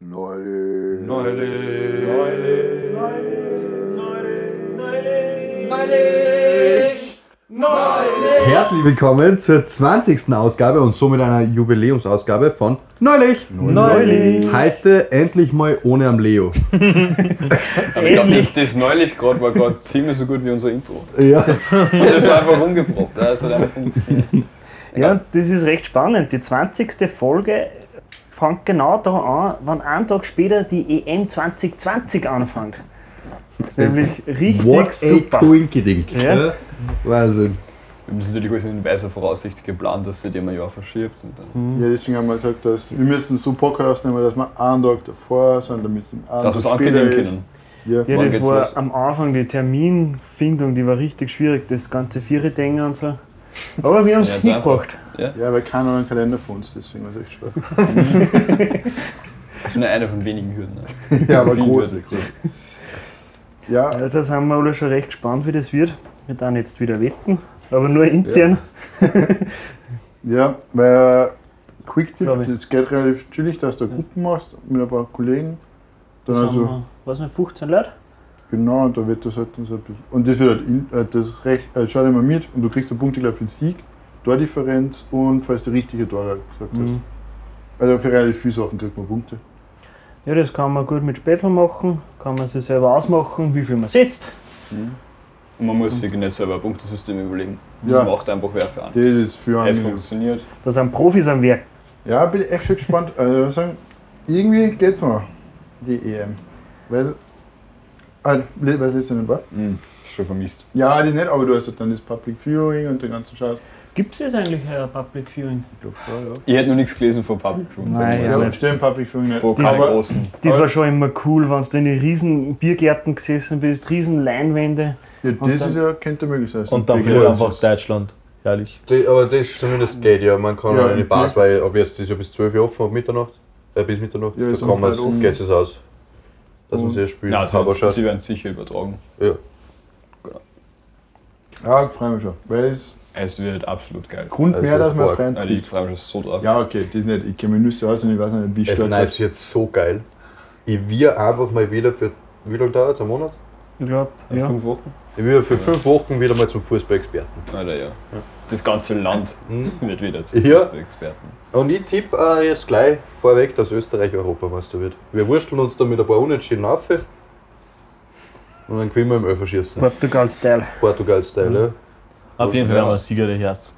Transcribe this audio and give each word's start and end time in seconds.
Neulich. 0.00 1.00
Neulich. 1.04 1.58
Herzlich 8.46 8.84
willkommen 8.84 9.40
zur 9.40 9.66
20. 9.66 10.32
Ausgabe 10.32 10.80
und 10.80 10.94
somit 10.94 11.20
einer 11.20 11.40
Jubiläumsausgabe 11.40 12.52
von 12.52 12.76
Neulich. 13.00 13.48
Neulich. 13.50 14.46
Heute 14.52 15.10
endlich 15.10 15.52
mal 15.52 15.78
ohne 15.82 16.06
am 16.06 16.20
Leo. 16.20 16.52
Aber 16.72 18.06
ich 18.06 18.12
glaube, 18.12 18.30
das, 18.30 18.52
das 18.52 18.76
neulich 18.76 19.18
gerade 19.18 19.40
war 19.40 19.50
gerade 19.50 19.74
ziemlich 19.74 20.16
so 20.16 20.26
gut 20.26 20.44
wie 20.44 20.50
unser 20.50 20.70
Intro. 20.70 21.02
Ja. 21.18 21.44
Und 21.72 22.14
das 22.14 22.24
war 22.28 22.42
einfach 22.42 22.60
umgeprobt. 22.60 23.16
Ja, 23.18 23.24
das 23.24 23.42
hat 23.42 23.50
einfach 23.50 23.70
funktioniert. 23.70 24.28
Ja, 24.94 25.12
und 25.12 25.22
das 25.32 25.50
ist 25.50 25.66
recht 25.66 25.86
spannend. 25.86 26.32
Die 26.32 26.38
20. 26.38 27.10
Folge 27.10 27.66
fängt 28.38 28.64
genau 28.64 28.98
da 28.98 29.10
an, 29.18 29.54
wenn 29.66 29.80
einen 29.80 30.06
Tag 30.06 30.24
später 30.24 30.64
die 30.64 31.04
EM 31.06 31.28
2020 31.28 32.28
anfängt. 32.28 32.80
Das 33.58 33.70
ist 33.70 33.78
nämlich 33.78 34.22
richtig 34.26 34.64
What 34.64 34.92
super. 34.92 35.38
a 35.38 35.40
Quinkydink. 35.40 36.12
Ja. 36.12 36.52
Wahnsinn. 37.04 37.56
Wir 38.06 38.12
haben 38.12 38.20
das 38.20 38.28
natürlich 38.28 38.50
alles 38.52 38.64
in 38.64 38.84
weiser 38.84 39.10
Voraussicht 39.10 39.64
geplant, 39.64 40.06
dass 40.06 40.22
sich 40.22 40.30
die 40.32 40.38
immer 40.38 40.52
ein 40.52 40.56
Jahr 40.56 40.70
verschiebt. 40.70 41.22
Und 41.24 41.32
dann, 41.38 41.82
Ja, 41.82 41.88
deswegen 41.90 42.16
haben 42.16 42.28
wir 42.28 42.36
gesagt, 42.36 42.64
dass 42.64 42.96
wir 42.96 43.04
müssen 43.04 43.36
so 43.36 43.52
Podcast 43.52 44.04
nehmen, 44.04 44.22
dass 44.22 44.36
wir 44.36 44.48
einen 44.58 44.82
Tag 44.82 45.04
davor 45.04 45.60
sind, 45.60 45.84
damit 45.84 46.04
es 46.04 46.12
einen 46.12 46.42
dass 46.44 46.54
wir 46.54 46.58
es 46.58 46.64
Tag 46.64 46.74
später 46.74 47.00
ankündigen 47.00 47.22
ist. 47.22 47.28
können. 47.30 47.44
Ja. 47.86 48.02
Ja, 48.02 48.24
das 48.30 48.42
war 48.42 48.58
los? 48.60 48.76
am 48.76 48.92
Anfang 48.94 49.34
die 49.34 49.46
Terminfindung, 49.46 50.74
die 50.74 50.86
war 50.86 50.96
richtig 50.96 51.30
schwierig, 51.30 51.66
das 51.68 51.90
ganze 51.90 52.20
Viere-Denken 52.20 52.80
und 52.82 52.94
so. 52.96 53.14
Aber 53.82 54.06
wir 54.06 54.14
haben 54.14 54.22
es 54.22 54.30
Ja, 54.30 54.36
ist 54.36 54.42
hingebracht. 54.42 54.96
Ja, 55.18 55.52
weil 55.52 55.62
keiner 55.62 55.96
einen 55.96 56.08
Kalender 56.08 56.38
von 56.38 56.56
uns, 56.56 56.74
deswegen 56.74 57.04
war 57.04 57.10
es 57.10 57.16
echt 57.22 57.32
schwer. 57.32 58.82
Das 59.62 59.72
ist 59.72 59.76
nur 59.76 59.88
eine 59.88 60.06
von 60.06 60.24
wenigen 60.24 60.54
Hürden. 60.56 60.76
Ne? 60.76 61.26
Ja, 61.28 61.40
aber 61.40 61.56
große. 61.56 62.00
Große. 62.02 62.22
Ja, 63.68 63.90
Ja, 63.98 64.08
da 64.08 64.22
sind 64.22 64.46
wir 64.46 64.54
alle 64.54 64.72
schon 64.72 64.88
recht 64.88 65.08
gespannt, 65.08 65.46
wie 65.46 65.52
das 65.52 65.72
wird. 65.72 65.92
Wir 66.26 66.34
dann 66.36 66.56
jetzt 66.56 66.80
wieder 66.80 67.00
wetten, 67.00 67.38
aber 67.70 67.88
nur 67.88 68.04
intern. 68.04 68.58
ja, 70.22 70.54
weil 70.72 71.30
Quick-Tipp, 71.86 72.26
Glaub 72.26 72.40
ich. 72.42 72.48
das 72.48 72.68
geht 72.68 72.90
relativ 72.90 73.30
chillig, 73.30 73.58
dass 73.58 73.76
du 73.76 73.88
Gruppen 73.88 74.22
machst 74.22 74.54
mit 74.68 74.80
ein 74.80 74.88
paar 74.88 75.06
Kollegen. 75.12 75.58
Dann 76.26 76.34
Da 76.34 76.46
also, 76.46 76.60
wir, 76.60 76.82
was 77.04 77.18
nicht, 77.20 77.34
15 77.34 77.68
Leute? 77.68 77.90
genau, 78.50 78.84
und 78.84 78.96
da 78.96 79.06
wird 79.06 79.24
das 79.24 79.36
halt 79.36 79.48
dann 79.56 79.66
so 79.66 79.74
ein 79.74 79.80
bisschen. 79.80 80.04
Und 80.10 80.28
das 80.28 80.38
wird 80.38 80.50
halt 80.50 80.68
in, 80.68 80.86
äh, 80.92 81.04
das 81.10 81.44
recht, 81.44 81.76
äh, 81.76 81.86
schau 81.88 82.04
dir 82.04 82.10
mal 82.10 82.22
mit 82.22 82.46
und 82.54 82.62
du 82.62 82.68
kriegst 82.68 82.90
eine 82.90 83.00
Punkte 83.00 83.20
glaub, 83.20 83.32
ich, 83.32 83.38
für 83.38 83.44
den 83.44 83.48
Sieg, 83.48 83.76
Tordifferenz 84.32 85.06
und 85.10 85.42
falls 85.44 85.64
du 85.64 85.70
richtige 85.70 86.06
Tore 86.06 86.38
gesagt 86.58 86.72
hast. 86.72 86.78
Mhm. 86.80 87.00
Also 87.78 87.98
für 87.98 88.12
relativ 88.12 88.40
viele 88.42 88.54
Sachen 88.54 88.76
kriegt 88.78 88.96
man 88.96 89.06
Punkte. 89.06 89.36
Ja, 90.26 90.34
das 90.34 90.52
kann 90.52 90.72
man 90.72 90.86
gut 90.86 91.02
mit 91.02 91.16
Spätzle 91.16 91.48
machen, 91.48 92.02
kann 92.22 92.34
man 92.34 92.46
sich 92.46 92.62
selber 92.64 92.94
ausmachen, 92.94 93.54
wie 93.54 93.62
viel 93.62 93.76
man 93.76 93.88
setzt. 93.88 94.30
Mhm. 94.70 94.90
Und 95.58 95.66
man 95.66 95.76
muss 95.78 95.98
sich 95.98 96.12
nicht 96.12 96.32
selber 96.32 96.56
ein 96.56 96.60
Punktesystem 96.60 97.18
überlegen. 97.26 97.58
Das 97.82 97.96
Ja. 97.96 98.04
macht 98.04 98.28
einfach 98.28 98.50
wer 98.52 98.60
für 98.60 98.80
Das 98.80 98.94
einen. 98.96 99.24
ist 99.24 99.36
für 99.36 99.66
Es 99.66 99.76
einen. 99.78 99.86
funktioniert. 99.86 100.40
Da 100.62 100.70
sind 100.70 100.92
Profis 100.92 101.26
am 101.26 101.40
Werk. 101.40 101.62
Ja, 102.04 102.26
bin 102.26 102.42
ich 102.42 102.52
echt 102.52 102.66
schon 102.66 102.76
gespannt. 102.76 103.12
Also, 103.16 103.48
sagen, 103.50 103.76
irgendwie 104.26 104.70
geht's 104.72 105.00
mir, 105.00 105.22
die 105.80 105.96
EM. 106.14 106.34
Weil, 106.90 107.14
ah, 108.22 108.38
weil 108.56 108.74
es 108.74 108.94
letztes 108.94 109.08
Jahr 109.08 109.18
nicht 109.20 109.28
war. 109.28 109.40
Mhm. 109.50 109.78
Schon 110.04 110.26
vermisst. 110.26 110.66
Ja, 110.74 111.02
das 111.02 111.12
nicht, 111.14 111.26
aber 111.26 111.44
du 111.46 111.54
hast 111.56 111.66
halt 111.66 111.80
dann 111.80 111.90
das 111.90 112.00
Public 112.00 112.36
Viewing 112.44 112.88
und 112.88 113.00
den 113.02 113.10
ganzen 113.10 113.36
Scheiß. 113.36 113.58
Gibt 113.98 114.12
es 114.12 114.20
jetzt 114.20 114.34
eigentlich 114.36 114.60
ein 114.68 114.88
Public 114.92 115.28
Viewing? 115.28 115.64
Ich 115.72 115.80
glaube 115.80 115.96
schon, 116.06 116.24
ja. 116.28 116.40
Ich 116.46 116.54
hätte 116.54 116.68
noch 116.68 116.76
nichts 116.76 116.96
gelesen 116.96 117.20
von 117.24 117.36
Public 117.36 117.66
Room. 117.76 117.90
Nein, 117.90 118.22
wir 118.22 118.28
ja, 118.44 118.52
stimmt, 118.52 118.80
Public 118.80 119.08
Viewing 119.08 119.28
nicht. 119.30 119.40
Von 119.40 119.56
Das 119.56 119.76
war- 119.76 119.88
großen. 119.88 120.22
Das 120.40 120.56
war 120.56 120.68
schon 120.68 120.86
immer 120.86 121.10
cool, 121.24 121.50
wenn 121.50 121.60
du 121.62 121.78
in 121.78 121.84
die 121.84 121.90
riesen 122.06 122.54
Biergärten 122.54 123.16
gesessen 123.16 123.58
bist, 123.58 123.90
riesen 123.90 124.22
Leinwände. 124.22 124.96
Ja, 125.24 125.32
das 125.32 125.58
dann- 125.58 125.70
ist 125.70 125.74
ja, 125.74 125.92
könnte 125.94 126.26
möglich 126.28 126.52
sein. 126.52 126.64
Und 126.68 126.88
dann 126.88 127.02
voll 127.02 127.26
einfach 127.26 127.58
Deutschland. 127.58 128.14
Herrlich. 128.44 128.80
Die, 128.88 129.04
aber 129.04 129.26
das 129.26 129.58
zumindest 129.58 130.00
geht 130.00 130.22
ja. 130.22 130.38
Man 130.38 130.56
kann 130.56 130.76
Ja, 130.76 130.86
eine 130.86 131.00
im 131.00 131.08
Bars, 131.08 131.34
weil 131.34 131.60
ab 131.60 131.74
jetzt 131.74 131.98
ist 131.98 132.08
ja 132.08 132.14
bis 132.14 132.30
12 132.30 132.54
Uhr 132.54 132.62
offen, 132.66 132.86
ab 132.86 132.92
Mitternacht. 132.92 133.32
Äh, 133.74 133.82
bis 133.82 133.98
Mitternacht. 133.98 134.34
Ja, 134.38 134.48
da 134.52 134.56
kann 134.60 134.68
um 134.70 134.80
man 134.80 135.20
geht 135.20 135.32
es 135.40 135.50
aus. 135.50 135.76
Dass 136.70 136.80
man 136.80 136.92
sehr 136.92 137.08
spielt. 137.08 137.32
Ja, 137.32 137.44
sie, 137.44 137.56
aber 137.56 137.66
werden- 137.66 137.78
schon. 137.78 137.90
sie 137.90 138.04
werden 138.04 138.20
sicher 138.20 138.50
übertragen. 138.50 138.94
Ja. 139.18 139.32
Ja, 141.64 141.84
ich 141.86 141.90
freue 141.90 142.10
mich 142.10 142.22
schon. 142.22 142.34
Weil 142.44 142.64
es 142.66 142.96
Es 143.20 143.38
wird 143.38 143.66
absolut 143.66 144.08
geil. 144.08 144.26
Grund 144.30 144.54
Also 144.54 144.66
mehr, 144.66 144.78
dass 144.78 144.94
man 144.94 145.08
freien 145.16 145.36
Also 145.36 145.48
ich 145.48 145.66
freue 145.66 145.88
mich 145.88 146.00
schon 146.02 146.22
so 146.22 146.28
drauf. 146.30 146.42
Ja, 146.42 146.58
okay, 146.60 146.86
das 146.92 147.04
nicht. 147.04 147.24
Ich 147.26 147.36
kenne 147.36 147.54
mich 147.54 147.62
Nüsse 147.62 147.88
aus 147.88 148.02
und 148.04 148.12
ich 148.12 148.18
weiß 148.18 148.32
nicht, 148.32 148.56
wie 148.56 148.68
Es 148.68 148.74
stark 148.76 148.88
nein, 148.90 149.04
es 149.04 149.18
wird 149.20 149.34
so 149.34 149.66
geil. 149.66 150.00
Ich 150.66 150.88
will 150.88 151.10
einfach 151.10 151.50
mal 151.50 151.70
wieder 151.70 151.92
für. 151.92 152.10
Wie 152.44 152.56
lange 152.56 152.70
dauert 152.72 152.94
es? 152.96 153.00
Ein 153.00 153.08
Monat? 153.08 153.32
Ich 153.78 153.86
glaube, 153.86 154.10
In 154.30 154.38
ja. 154.38 154.46
fünf 154.46 154.64
Wochen? 154.64 154.92
Ich 155.16 155.24
will 155.24 155.42
für 155.42 155.56
fünf 155.56 155.84
Wochen 155.84 156.20
wieder 156.20 156.34
mal 156.34 156.48
zum 156.48 156.62
Fußballexperten. 156.62 157.28
Alter, 157.56 157.76
ja. 157.76 157.88
Das 158.50 158.62
ganze 158.62 158.94
Land 158.98 159.34
Mhm. 159.48 159.70
wird 159.80 160.00
wieder 160.02 160.24
zu 160.24 160.38
Ja. 160.38 160.62
Experten. 160.72 161.28
Und 161.52 161.70
ich 161.70 161.82
tippe 161.82 162.16
äh, 162.16 162.48
jetzt 162.48 162.66
gleich 162.66 162.98
vorweg, 163.20 163.54
dass 163.56 163.70
Österreich 163.72 164.14
Europameister 164.14 164.80
wird. 164.80 164.94
Wir 165.12 165.26
wursteln 165.26 165.60
uns 165.60 165.76
da 165.76 165.84
mit 165.84 165.98
ein 165.98 166.06
paar 166.06 166.18
Unentschieden 166.18 166.64
auf. 166.64 166.88
Und 168.68 168.78
dann 168.78 168.88
gewinnen 168.90 169.10
wir 169.10 169.16
im 169.16 169.24
Öfferschießen. 169.24 169.80
Portugal-Style. 169.80 170.66
Portugal-Style, 170.80 171.72
Auf 172.38 172.54
jeden 172.54 172.66
Fall 172.68 172.76
Ja. 172.76 172.82
werden 172.82 172.94
wir 172.94 172.98
Sieger 172.98 173.26
der 173.26 173.36
Herz. 173.36 173.74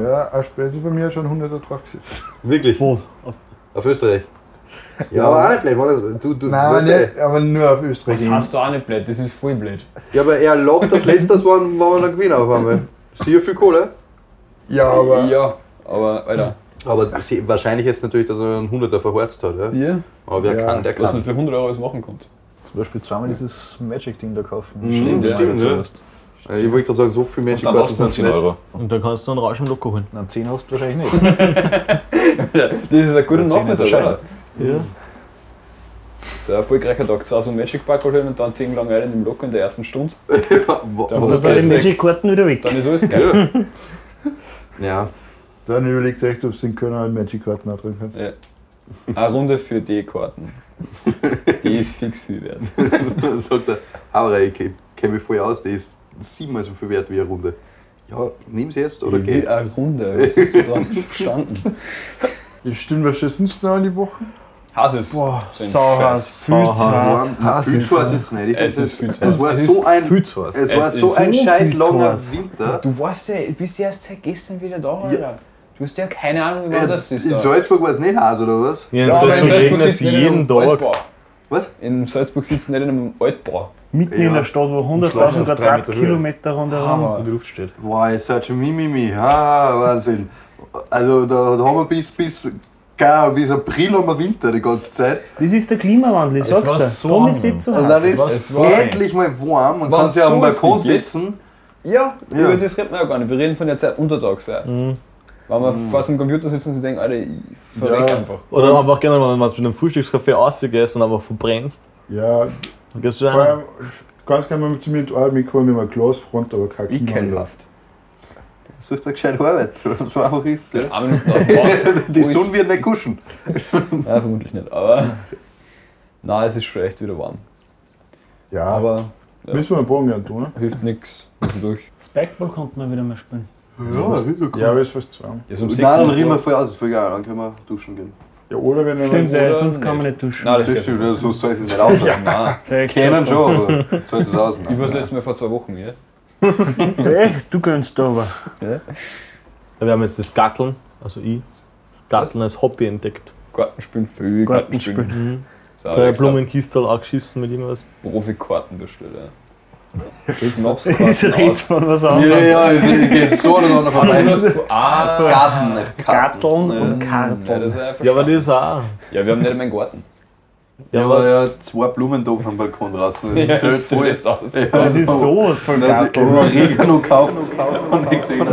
Ja, 0.00 0.28
ein 0.32 0.44
Späße 0.44 0.80
von 0.80 0.94
mir 0.94 1.06
hat 1.06 1.14
schon 1.14 1.26
100 1.26 1.50
drauf 1.68 1.80
gesetzt. 1.84 2.22
Wirklich? 2.42 2.78
Wo? 2.80 2.98
Auf 3.74 3.86
Österreich? 3.86 4.22
Ja, 5.10 5.16
Ja. 5.18 5.28
aber 5.28 5.44
auch 5.46 5.50
nicht 5.50 5.62
blöd. 5.62 5.78
warte, 5.78 6.18
Du, 6.20 6.34
du, 6.34 6.46
Nein, 6.48 6.84
nicht, 6.84 7.18
aber 7.18 7.40
nur 7.40 7.70
auf 7.70 7.82
Österreich. 7.82 8.22
Das 8.22 8.30
hast 8.30 8.54
du 8.54 8.58
auch 8.58 8.70
nicht 8.70 8.86
blöd, 8.86 9.08
das 9.08 9.18
ist 9.18 9.32
voll 9.34 9.54
blöd. 9.54 9.84
Ja, 10.12 10.22
aber 10.22 10.36
er 10.38 10.56
lacht 10.56 10.92
das 10.92 11.04
letztes, 11.04 11.44
wann 11.44 11.76
wir 11.78 11.96
dann 11.98 12.12
gewinnen 12.12 12.32
auf 12.34 12.50
einmal. 12.54 12.80
Sicher 13.14 13.40
viel 13.40 13.54
Kohle. 13.54 13.90
Ja, 14.68 14.88
aber 14.90 15.24
Ja, 15.24 15.54
aber 15.84 16.26
Alter. 16.26 16.54
Aber 16.86 17.10
wahrscheinlich 17.46 17.86
jetzt 17.86 18.02
natürlich, 18.02 18.26
dass 18.28 18.38
er 18.38 18.58
einen 18.58 18.68
100er 18.70 19.00
verhorzt 19.00 19.42
hat. 19.42 19.56
Ja? 19.56 19.70
Ja. 19.70 19.98
Aber 20.26 20.42
wer 20.42 20.54
Ja, 20.58 20.66
kann, 20.66 20.82
der 20.82 20.92
Was 20.94 21.00
man 21.02 21.12
kann. 21.12 21.24
für 21.24 21.30
100 21.30 21.54
Euro 21.54 21.66
alles 21.66 21.78
machen 21.78 22.02
kommt. 22.02 22.28
Zum 22.64 22.78
Beispiel 22.78 23.00
zweimal 23.00 23.28
dieses 23.28 23.78
Magic-Ding 23.80 24.34
da 24.34 24.42
kaufen. 24.42 24.80
Mhm, 24.82 24.92
Stimmt, 24.92 25.24
ja. 25.26 25.34
stimmt, 25.34 25.60
ja. 25.60 25.78
Ich 26.44 26.70
wollte 26.70 26.82
gerade 26.84 26.96
sagen, 26.96 27.10
so 27.10 27.24
viel 27.24 27.42
Magic 27.42 27.66
Und 27.66 27.74
dann 27.74 27.82
hast 27.82 27.98
du 27.98 28.02
noch 28.02 28.12
sind's 28.12 28.16
10 28.16 28.24
nicht. 28.26 28.34
Euro. 28.34 28.56
Und 28.74 28.92
dann 28.92 29.00
kannst 29.02 29.26
du 29.26 29.30
einen 29.30 29.40
Rausch 29.40 29.60
im 29.60 29.66
Locker 29.66 29.90
holen. 29.92 30.06
Na, 30.12 30.28
10 30.28 30.50
hast 30.50 30.66
du 30.70 30.72
wahrscheinlich 30.72 31.12
nicht. 31.12 31.24
Das 32.52 32.72
ist 32.90 33.16
ein 33.16 33.26
guter 33.26 33.42
Ja, 33.42 33.48
10 33.48 33.68
ist 33.68 33.78
Nachmittag, 33.80 34.02
oder? 34.02 34.18
Ja. 34.58 34.80
So 36.40 36.52
ein 36.52 36.58
erfolgreicher 36.58 37.06
Tag. 37.06 37.24
Zwei 37.24 37.40
so 37.40 37.52
Magic 37.52 37.86
Pack 37.86 38.04
holen 38.04 38.26
und 38.26 38.38
dann 38.38 38.52
10 38.52 38.74
lang 38.74 38.88
rein 38.88 39.10
im 39.12 39.24
Locker 39.24 39.46
in 39.46 39.52
der 39.52 39.62
ersten 39.62 39.84
Stunde. 39.84 40.12
Ja, 40.50 40.80
Dann 41.08 41.22
was 41.22 41.42
sind 41.42 41.62
die. 41.62 41.66
Magic-Karten 41.66 42.30
wieder 42.30 42.46
weg. 42.46 42.62
Dann 42.62 42.76
ist 42.76 42.86
alles 42.86 43.08
geil. 43.08 43.66
Ja, 44.78 45.08
dann 45.66 45.90
überlegt 45.90 46.22
echt, 46.22 46.44
ob 46.44 46.52
du 46.52 46.58
den 46.58 46.74
Kölner 46.74 46.98
halt 47.00 47.14
Magic-Karten 47.14 47.70
auch 47.70 47.80
drin 47.80 47.96
kannst. 47.98 48.20
Ja. 48.20 48.30
Eine 49.14 49.34
Runde 49.34 49.58
für 49.58 49.80
die 49.80 50.02
Karten. 50.02 50.52
Die 51.62 51.78
ist 51.78 51.96
fix 51.96 52.20
viel 52.20 52.42
wert. 52.42 52.60
dann 53.22 53.40
sagt 53.40 53.68
er, 53.68 53.78
aber 54.12 54.38
ich 54.40 54.52
kenne 54.96 55.14
mich 55.14 55.22
voll 55.22 55.38
aus, 55.38 55.62
die 55.62 55.70
ist 55.70 55.92
siebenmal 56.20 56.64
so 56.64 56.72
viel 56.78 56.88
wert 56.90 57.10
wie 57.10 57.20
eine 57.20 57.28
Runde. 57.28 57.54
Ja, 58.10 58.30
nimm 58.48 58.70
sie 58.70 58.80
jetzt 58.80 59.02
oder 59.02 59.18
Wie 59.18 59.40
geh. 59.40 59.46
eine 59.46 59.70
Runde. 59.70 60.14
Was 60.18 60.36
hast 60.36 60.54
du 60.54 60.62
dran 60.62 60.86
verstanden? 60.92 61.76
Ja, 62.64 62.74
stimmt, 62.74 63.04
was 63.04 63.16
steht 63.16 63.32
sonst 63.32 63.62
noch 63.62 63.70
an 63.76 63.82
die 63.84 63.94
Woche? 63.94 64.24
Hass 64.74 64.94
es. 64.94 65.12
Boah. 65.12 65.42
Warm, 65.70 67.62
viel 67.62 67.80
zu 67.82 68.00
heiß 68.02 68.12
ist 68.12 68.22
es 68.22 68.32
nicht. 68.32 68.48
Ich 68.50 68.58
Es 68.58 68.78
ist 68.78 68.94
viel 68.94 69.10
es, 69.10 69.18
zu 69.18 69.24
heiß. 69.26 69.34
es 69.34 69.40
war 69.40 69.52
ist 69.52 69.66
so 69.66 69.84
ein, 69.84 70.02
es 70.02 70.76
war 70.76 70.88
Es 70.88 70.94
so 70.94 71.06
ist 71.06 71.18
ein 71.18 71.34
scheiß 71.34 71.74
langer. 71.74 72.14
Winter. 72.32 72.78
Du 72.82 72.98
weißt 72.98 73.28
ja, 73.28 73.34
bist 73.56 73.78
ja 73.78 73.86
erst 73.86 74.04
seit 74.04 74.22
gestern 74.22 74.60
wieder 74.60 74.78
da, 74.78 75.00
Alter. 75.00 75.38
Du 75.78 75.84
hast 75.84 75.96
ja 75.98 76.06
keine 76.06 76.44
Ahnung, 76.44 76.70
wie 76.70 76.74
wann 76.74 76.88
das 76.88 77.10
ist. 77.10 77.24
in 77.24 77.30
da. 77.32 77.38
Salzburg 77.38 77.82
war 77.82 77.90
es 77.90 77.98
nicht 77.98 78.16
heiß, 78.18 78.40
oder 78.40 78.62
was? 78.62 78.86
Ja, 78.92 79.04
in 79.04 79.08
Ja, 79.10 79.14
in 79.14 79.20
Salzburg 79.20 79.50
regnet 79.52 79.80
es 79.82 79.98
sitzen 79.98 80.04
nicht 80.04 80.14
in 80.14 80.20
jeden 80.22 80.34
einem 80.60 80.78
Tag. 80.78 80.96
Was? 81.50 81.68
In 81.80 82.06
Salzburg 82.06 82.44
sitzen 82.44 82.72
nicht 82.72 82.82
in 82.82 82.88
einem 82.88 83.14
Altbau. 83.20 83.70
Mitten 83.94 84.20
Ja. 84.20 84.28
in 84.28 84.34
der 84.34 84.42
Stadt, 84.44 84.68
wo 84.68 84.80
100.000 84.80 85.10
schlafen 85.10 85.42
auf 85.42 85.46
drei 85.46 85.54
Meter 85.54 85.54
Quadratkilometer 85.92 86.50
rundherum. 86.52 87.16
In 87.18 87.24
der 87.24 87.32
Luft 87.34 87.46
steht. 87.46 87.70
Boah, 87.80 88.08
jetzt 88.10 88.26
seid 88.26 88.44
schon 88.46 88.58
Mimimi. 88.58 89.12
Ah, 89.14 89.78
Wahnsinn. 89.80 90.28
Also 90.90 91.26
da, 91.26 91.56
da 91.56 91.64
haben 91.64 91.76
wir 91.76 91.84
bis, 91.84 92.10
bis, 92.10 92.52
geil, 92.96 93.30
bis 93.32 93.50
April 93.50 93.92
haben 93.92 94.06
wir 94.06 94.18
Winter 94.18 94.50
die 94.50 94.60
ganze 94.60 94.92
Zeit. 94.92 95.20
Das 95.38 95.52
ist 95.52 95.70
der 95.70 95.78
Klimawandel, 95.78 96.38
ich 96.38 96.44
sag's 96.44 96.72
dir. 96.74 96.88
so 96.88 97.08
Darum 97.08 97.28
ist 97.28 97.44
es 97.44 97.64
so 97.64 97.70
Und 97.72 97.86
heiß. 97.88 98.02
dann 98.02 98.10
ist 98.12 98.48
so 98.48 98.64
endlich 98.64 99.12
mal 99.14 99.30
warm. 99.40 99.78
Man 99.80 99.90
kann 99.90 100.10
sich 100.10 100.22
auf 100.22 100.30
dem 100.30 100.34
so 100.36 100.40
Balkon 100.40 100.80
sitzen. 100.80 101.34
Ja, 101.84 102.14
Ja. 102.30 102.38
über 102.38 102.56
das 102.56 102.76
reden 102.78 102.90
wir 102.90 102.98
ja 102.98 103.04
gar 103.04 103.18
nicht. 103.18 103.30
Wir 103.30 103.38
reden 103.38 103.56
von 103.56 103.66
der 103.66 103.76
Zeit 103.78 103.96
untertags. 103.98 104.46
Ja. 104.46 104.64
Mhm. 104.64 104.94
Wenn 105.46 105.60
wir 105.62 105.74
fast 105.92 106.08
am 106.08 106.16
Computer 106.18 106.48
sitzen 106.48 106.74
und 106.76 106.82
denken, 106.82 106.98
Alter, 106.98 107.14
ich 107.14 107.28
verreck 107.78 108.08
Ja. 108.10 108.16
einfach. 108.16 108.38
Oder 108.50 108.76
einfach 108.78 108.98
gerne, 108.98 109.20
wenn 109.20 109.38
du 109.38 109.44
mit 109.44 109.58
einem 109.58 109.72
Frühstückscafé 109.74 110.32
rausgehst 110.32 110.96
und 110.96 111.02
einfach 111.02 111.20
verbrennst. 111.20 111.86
Ja, 112.08 112.46
Gehst 113.00 113.20
du 113.20 113.30
vor 113.30 113.40
allem, 113.42 113.62
ganz 114.26 114.48
gerne 114.48 114.68
mal 114.68 114.78
zu 114.78 114.90
mir 114.90 115.00
in 115.00 115.06
die 115.06 115.14
Arbeit 115.14 115.32
mitkommen 115.32 115.66
mit 115.66 115.78
einem 115.78 115.90
Glasfront, 115.90 116.52
aber 116.54 116.68
kein 116.68 116.90
Ekelhaft. 116.90 117.66
Sucht 118.80 119.06
eine 119.06 119.14
gescheite 119.14 119.40
Arbeit. 119.40 119.72
So 120.06 120.22
einfach 120.22 120.44
ist 120.44 120.74
ja. 120.74 120.82
Nach. 120.88 121.02
Die 122.08 122.22
Sonne 122.24 122.52
wird 122.52 122.68
nicht 122.68 122.82
kuschen. 122.82 123.18
Ja, 123.72 124.20
vermutlich 124.20 124.52
nicht. 124.52 124.70
Aber 124.70 125.16
nein, 126.22 126.46
es 126.46 126.56
ist 126.56 126.64
schon 126.64 126.82
echt 126.82 127.00
wieder 127.00 127.16
warm. 127.18 127.38
Ja, 128.50 128.64
Aber 128.66 128.96
ja, 129.46 129.54
müssen 129.54 129.70
wir 129.70 129.78
einen 129.78 129.86
Bogen 129.86 130.08
gern 130.08 130.24
tun, 130.24 130.42
ne? 130.42 130.52
hilft 130.58 130.82
nichts. 130.82 131.26
durch. 131.62 131.80
Spikeball 132.00 132.48
kommt 132.48 132.76
man 132.76 132.92
wieder 132.92 133.02
mal 133.02 133.16
spielen. 133.16 133.48
Ja, 133.78 134.08
das 134.10 134.26
ist 134.26 134.38
so 134.38 134.48
Ja, 134.56 134.70
aber 134.70 134.80
ist 134.82 134.90
fast 134.92 135.12
zwei. 135.14 135.28
Ist 135.48 135.62
um 135.62 135.68
Nein, 135.68 135.76
6 135.76 135.80
dann 135.96 136.06
Uhr. 136.06 136.14
riechen 136.16 136.28
wir 136.28 136.38
voll 136.38 136.54
aus, 136.54 136.70
ist 136.70 136.76
voll 136.76 136.90
geil, 136.90 137.10
dann 137.10 137.24
können 137.24 137.38
wir 137.38 137.54
duschen 137.66 137.96
gehen. 137.96 138.12
Ja, 138.50 138.56
oder 138.56 138.84
wenn 138.84 139.04
Stimmt, 139.06 139.32
ja, 139.32 139.52
sonst 139.54 139.80
kann 139.80 139.96
man 139.96 140.06
nicht 140.06 140.22
duschen. 140.22 140.44
Nein, 140.44 140.58
das, 140.58 140.66
Das 140.66 140.74
geht 140.74 140.82
stimmt, 140.82 141.00
nicht. 141.00 141.08
ja, 141.08 141.14
so 141.16 141.32
soll 141.32 141.52
es 141.52 141.60
nicht 141.60 141.78
aus. 141.78 141.98
Ja, 142.70 142.86
Kennen 142.86 143.26
schon, 143.26 143.56
aber 143.56 143.84
soll 144.06 144.20
es 144.20 144.34
aus. 144.36 144.58
Ich 144.68 144.78
war 144.78 144.86
das 144.86 144.94
letzte 144.94 145.14
Mal 145.14 145.20
vor 145.22 145.34
zwei 145.34 145.50
Wochen, 145.50 145.76
ja? 145.76 145.92
Echt? 147.04 147.52
Du 147.52 147.58
gönnst 147.60 147.98
da 147.98 148.08
aber. 148.08 148.26
Ja, 148.60 148.80
wir 149.80 149.92
haben 149.92 150.02
jetzt 150.02 150.18
das 150.18 150.32
Gatteln, 150.32 150.76
also 151.02 151.20
ich, 151.20 151.40
das 151.92 152.04
Gatteln 152.08 152.42
als 152.42 152.60
Hobby 152.60 152.86
entdeckt. 152.86 153.32
Gartenspielen, 153.54 154.08
viel 154.16 154.44
Gartenspielen. 154.44 154.96
Gartenspielen. 154.96 155.44
So, 155.76 155.92
Drei 155.92 156.12
Blumenkistel 156.12 156.86
angeschissen 156.86 157.42
mit 157.42 157.50
irgendwas. 157.50 157.84
Profikarten 158.02 158.78
bestellt, 158.78 159.12
ja. 159.14 159.28
Jetzt 160.40 160.58
Ich 160.58 161.36
rede 161.36 161.54
von 161.54 161.86
was 161.86 162.02
Ja, 162.02 162.08
anderem. 162.08 162.46
ja, 162.48 162.72
es 162.72 162.82
geht 162.82 163.40
so 163.40 163.58
oder 163.58 163.66
so 163.68 163.80
noch 163.82 163.92
vorbei. 163.92 164.24
Ah, 164.70 165.18
Garten, 165.18 165.78
Karten. 166.04 166.46
und 166.46 167.02
ja, 167.02 167.08
Karteln. 167.08 167.62
ist 167.62 167.76
Ja, 168.02 168.12
aber 168.12 168.24
das 168.24 168.48
auch. 168.48 168.80
Ja, 169.10 169.24
wir 169.26 169.32
haben 169.32 169.38
nicht 169.40 169.50
einmal 169.50 169.66
einen 169.66 169.76
Garten. 169.76 170.04
Ja, 170.90 171.04
aber 171.04 171.28
ja, 171.28 171.46
zwei 171.60 171.86
Blumen 171.88 172.24
da 172.24 172.30
am 172.32 172.56
Balkon 172.56 172.92
draußen. 172.92 173.34
Das 173.36 173.46
Ja, 173.46 173.54
zählt 173.56 173.80
voll. 173.82 174.12
zählt 174.12 174.26
aus. 174.26 174.54
Ja, 174.54 174.64
Das 174.72 174.96
ist 174.96 175.20
sowas 175.20 175.60
von 175.62 175.80
Gatteln. 175.80 176.28
immer 176.28 176.44
Regen 176.44 176.88
noch 176.88 177.02
gekauft 177.02 177.34
und 177.90 178.10
nicht 178.10 178.20
gesehen. 178.22 178.46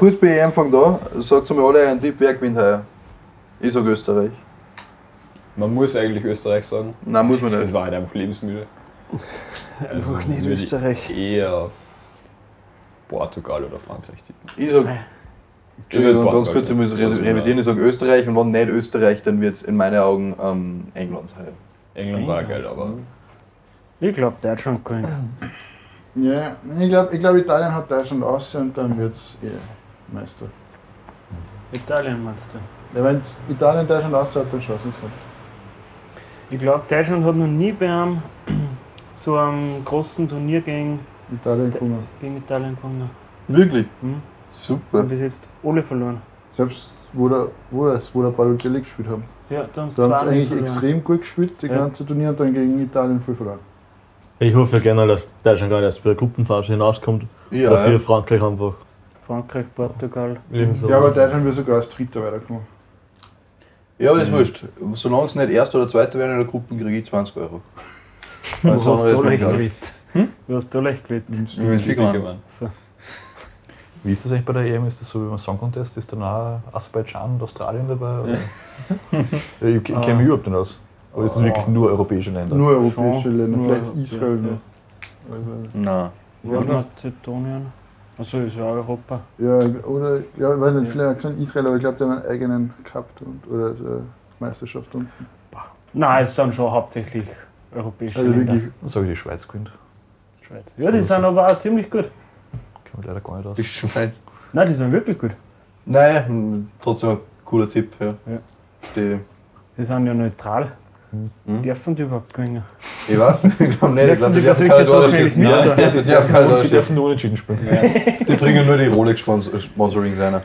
Dass 0.00 0.02
es 0.14 0.18
schwer 0.18 0.48
ist. 0.48 0.52
Ja, 0.52 0.52
Fußball-EM 0.52 0.52
fängt 0.52 0.74
an. 0.74 1.22
Sagt 1.22 1.50
mir 1.50 1.62
alle 1.62 1.88
einen 1.88 2.00
Tipp, 2.00 2.14
wer 2.18 2.34
gewinnt 2.34 2.56
heuer? 2.56 2.82
Ich 3.60 3.72
sag 3.72 3.84
Österreich. 3.84 4.30
Man 5.56 5.72
muss 5.72 5.94
eigentlich 5.96 6.24
Österreich 6.24 6.66
sagen. 6.66 6.94
Nein, 7.06 7.26
muss 7.26 7.40
man 7.40 7.50
Das 7.50 7.60
nicht. 7.60 7.72
war 7.72 7.84
halt 7.84 7.94
einfach 7.94 8.14
lebensmüde. 8.14 8.66
Einfach 9.80 9.90
Also 9.90 10.12
nicht 10.14 10.28
würde 10.28 10.40
ich 10.40 10.46
Österreich. 10.48 11.16
Eher 11.16 11.70
Portugal 13.08 13.62
oder 13.64 13.78
Frankreich 13.78 14.22
tippen. 14.22 14.64
Ich 14.64 14.72
sag, 14.72 14.86
Entschuldigung, 15.90 16.32
ganz 16.32 16.50
kurz, 16.50 16.70
ich 16.70 16.76
muss 16.76 16.92
revidieren. 16.98 17.58
Ich 17.58 17.64
sage 17.64 17.80
Österreich 17.80 18.26
und 18.28 18.36
wenn 18.36 18.50
nicht 18.50 18.68
Österreich, 18.68 19.22
dann 19.22 19.40
wird 19.40 19.56
es 19.56 19.62
in 19.62 19.76
meinen 19.76 19.98
Augen 19.98 20.34
ähm, 20.42 20.84
England 20.94 21.30
sein. 21.30 21.48
England 21.94 22.26
war 22.26 22.40
England. 22.40 22.62
geil, 22.64 22.70
aber 22.70 22.92
Ich 24.00 24.12
glaube, 24.12 24.36
Deutschland 24.40 24.84
gewinnt. 24.84 25.08
Ja, 26.16 26.56
ich 26.80 26.88
glaube, 26.88 27.14
ich 27.14 27.20
glaub, 27.20 27.36
Italien 27.36 27.74
hat 27.74 27.90
Deutschland 27.90 28.22
aus 28.22 28.54
und 28.54 28.76
dann 28.78 28.96
wird 28.98 29.12
es 29.14 29.36
Meister. 30.14 30.46
Italien 31.72 32.22
meinst 32.24 32.44
du? 32.52 32.98
Ja, 32.98 33.04
wenn 33.04 33.20
Italien 33.50 33.86
Deutschland 33.86 34.14
aus 34.14 34.36
hat, 34.36 34.46
dann 34.52 34.62
schaut 34.62 34.78
es 34.78 34.84
nicht. 34.84 34.96
Ich 36.50 36.58
glaube, 36.60 36.82
Deutschland 36.88 37.24
hat 37.24 37.34
noch 37.36 37.46
nie 37.46 37.72
bei 37.72 37.86
einem 37.90 38.22
so 39.14 39.36
einem 39.36 39.84
großen 39.84 40.28
Turnier 40.28 40.60
gegen, 40.60 41.00
Italien 41.32 41.72
kommen. 41.72 41.98
gegen 42.20 42.36
Italien 42.36 42.76
gewonnen. 42.76 43.10
Wirklich? 43.48 43.86
Hm? 44.00 44.16
Super. 44.52 45.00
Und 45.00 45.08
bis 45.08 45.20
jetzt 45.20 45.44
alle 45.64 45.82
verloren. 45.82 46.20
Selbst 46.56 46.90
wo 47.12 47.28
der, 47.28 47.48
wo 47.70 47.88
das, 47.88 48.14
wo 48.14 48.22
der 48.22 48.30
Balotelli 48.30 48.80
gespielt 48.80 49.08
haben. 49.08 49.24
Ja, 49.50 49.64
da 49.72 49.82
haben 49.82 49.90
sie 49.90 50.00
Da 50.02 50.08
haben 50.10 50.26
sie 50.28 50.30
eigentlich 50.32 50.48
verloren. 50.48 50.66
extrem 50.66 51.04
gut 51.04 51.20
gespielt, 51.20 51.52
die 51.62 51.66
Ja. 51.66 51.74
ganze 51.78 52.06
Turnier 52.06 52.28
und 52.30 52.40
dann 52.40 52.54
gegen 52.54 52.78
Italien 52.78 53.20
viel 53.20 53.34
verloren. 53.34 53.58
Ich 54.38 54.54
hoffe 54.54 54.76
ja 54.76 54.82
gerne, 54.82 55.06
dass 55.06 55.32
Deutschland 55.42 55.70
gar 55.70 55.78
nicht 55.78 55.86
erst 55.86 56.02
bei 56.04 56.10
der 56.10 56.16
Gruppenphase 56.16 56.72
hinauskommt. 56.72 57.24
Ja, 57.50 57.70
Dafür 57.70 57.92
ja. 57.94 57.98
Frankreich 57.98 58.42
einfach. 58.42 58.74
Frankreich, 59.26 59.66
Portugal. 59.74 60.36
So. 60.80 60.88
Ja, 60.88 60.98
aber 60.98 61.10
Deutschland 61.10 61.44
wird 61.44 61.54
sogar 61.56 61.76
als 61.76 61.88
Dritter 61.90 62.22
weiterkommen. 62.22 62.62
ja, 63.98 64.10
aber 64.10 64.18
das 64.20 64.28
ist 64.28 64.34
wurscht. 64.34 64.64
Solange 64.94 65.26
es 65.26 65.34
nicht 65.34 65.50
Erster 65.50 65.78
oder 65.78 65.88
Zweiter 65.88 66.18
werden 66.18 66.32
in 66.32 66.38
der 66.38 66.46
Gruppe, 66.46 66.74
kriege 66.76 66.90
ich 66.98 67.06
20 67.06 67.36
Euro. 67.36 67.60
Alles 68.62 68.86
hast 68.86 69.04
du 69.10 69.22
leicht 69.22 69.42
gewählt? 69.46 69.92
Wo 70.46 70.56
hast 70.56 70.72
du 70.74 70.80
leicht 70.80 71.04
gewählt? 71.08 71.24
Speaker, 71.80 72.02
machen. 72.02 72.22
Mann. 72.22 72.38
So. 72.46 72.68
Wie 74.02 74.12
ist 74.12 74.24
das 74.24 74.32
eigentlich 74.32 74.44
bei 74.44 74.52
der 74.52 74.64
EM? 74.66 74.86
Ist 74.86 75.00
das 75.00 75.08
so 75.08 75.24
wie 75.24 75.28
beim 75.30 75.38
Song 75.38 75.58
Contest? 75.58 75.96
Ist 75.96 76.12
dann 76.12 76.22
auch 76.22 76.60
Aserbaidschan 76.72 77.34
und 77.36 77.42
Australien 77.42 77.88
dabei? 77.88 78.38
Ja, 79.60 79.66
ich 79.68 79.82
kenne 79.84 79.98
Ah. 80.06 80.14
mich 80.14 80.26
überhaupt 80.26 80.46
nicht 80.46 80.56
aus. 80.56 80.78
Aber 81.14 81.24
ist 81.24 81.36
das 81.36 81.42
wirklich 81.42 81.66
nur 81.68 81.88
europäische 81.88 82.30
Länder? 82.30 82.54
Nur 82.54 82.70
europäische. 82.70 83.28
Länder, 83.30 83.56
Nur- 83.56 83.76
vielleicht 83.76 83.96
Israel 83.96 84.38
ja. 84.44 85.32
Also, 85.34 85.46
Nein. 85.72 86.10
Nordmazedonien. 86.42 87.66
Achso, 88.18 88.38
ist 88.40 88.56
ja 88.56 88.62
Europa. 88.64 89.20
ja, 89.38 89.58
oder, 89.58 90.18
ja, 90.36 90.54
ich 90.54 90.60
weiß 90.60 90.74
nicht, 90.74 90.96
haben 90.96 91.14
gesagt 91.14 91.40
Israel, 91.40 91.66
aber 91.66 91.76
ich 91.76 91.80
glaube, 91.80 91.96
die 91.98 92.04
haben 92.04 92.12
einen 92.12 92.26
eigenen 92.26 92.74
gehabt 92.84 93.20
und, 93.22 93.46
oder 93.50 93.74
so 93.74 94.02
Meisterschaft 94.38 94.94
unten. 94.94 95.26
Nein, 95.92 96.24
es 96.24 96.34
sind 96.34 96.54
schon 96.54 96.70
hauptsächlich 96.70 97.24
europäische 97.74 98.18
Also 98.20 98.30
Länder. 98.30 98.54
wirklich, 98.54 98.72
Dann 98.80 98.90
sage 98.90 99.06
ich 99.06 99.12
die 99.12 99.16
Schweiz 99.16 99.46
gewinnt. 99.48 99.70
Schweiz. 100.42 100.74
Ja, 100.76 100.90
die 100.90 101.02
sind 101.02 101.24
aber 101.24 101.46
auch 101.46 101.58
ziemlich 101.58 101.90
gut. 101.90 102.08
Mich 102.96 103.06
leider 103.06 103.20
gar 103.20 103.36
nicht 103.38 103.46
aus. 103.46 103.56
Die 103.56 103.64
Schweiz. 103.64 104.12
Nein, 104.52 104.66
die 104.68 104.74
sind 104.74 104.92
wirklich 104.92 105.18
gut. 105.18 105.32
Nein, 105.86 106.26
hm, 106.26 106.68
trotzdem 106.82 107.10
ein 107.10 107.18
cooler 107.44 107.68
Tipp. 107.68 107.92
Ja. 107.98 108.06
Ja. 108.06 108.38
Die, 108.94 109.18
Die 109.76 109.84
sind 109.84 110.06
ja 110.06 110.14
neutral. 110.14 110.72
Hm. 111.46 111.62
Dürfen 111.62 111.94
die 111.96 112.02
überhaupt 112.02 112.32
gewinnen? 112.34 112.62
ich 113.08 113.18
weiß, 113.18 113.44
ich 113.44 113.78
glaube 113.78 113.94
nicht. 113.94 114.08
Ich 114.08 114.18
glaube, 114.18 114.34
die 114.34 114.40
dürfen 114.42 114.68
keine 114.68 114.84
Sachen 114.84 114.98
Rolle 115.00 115.08
spielen. 115.10 115.32
mit? 115.38 115.48
Ja? 115.48 115.62
Die 115.62 116.02
dürfen 116.02 116.32
keine 116.32 116.46
Rolle 116.46 116.46
Die 116.62 116.66
spielen. 116.66 116.70
dürfen 116.72 116.94
nur 116.94 117.04
unentschieden 117.06 117.36
spielen. 117.36 117.58
Die 118.28 118.36
bringen 118.36 118.66
nur 118.66 118.76
die 118.76 118.86
Rolex-Sponsoring 118.86 120.16
sein. 120.16 120.40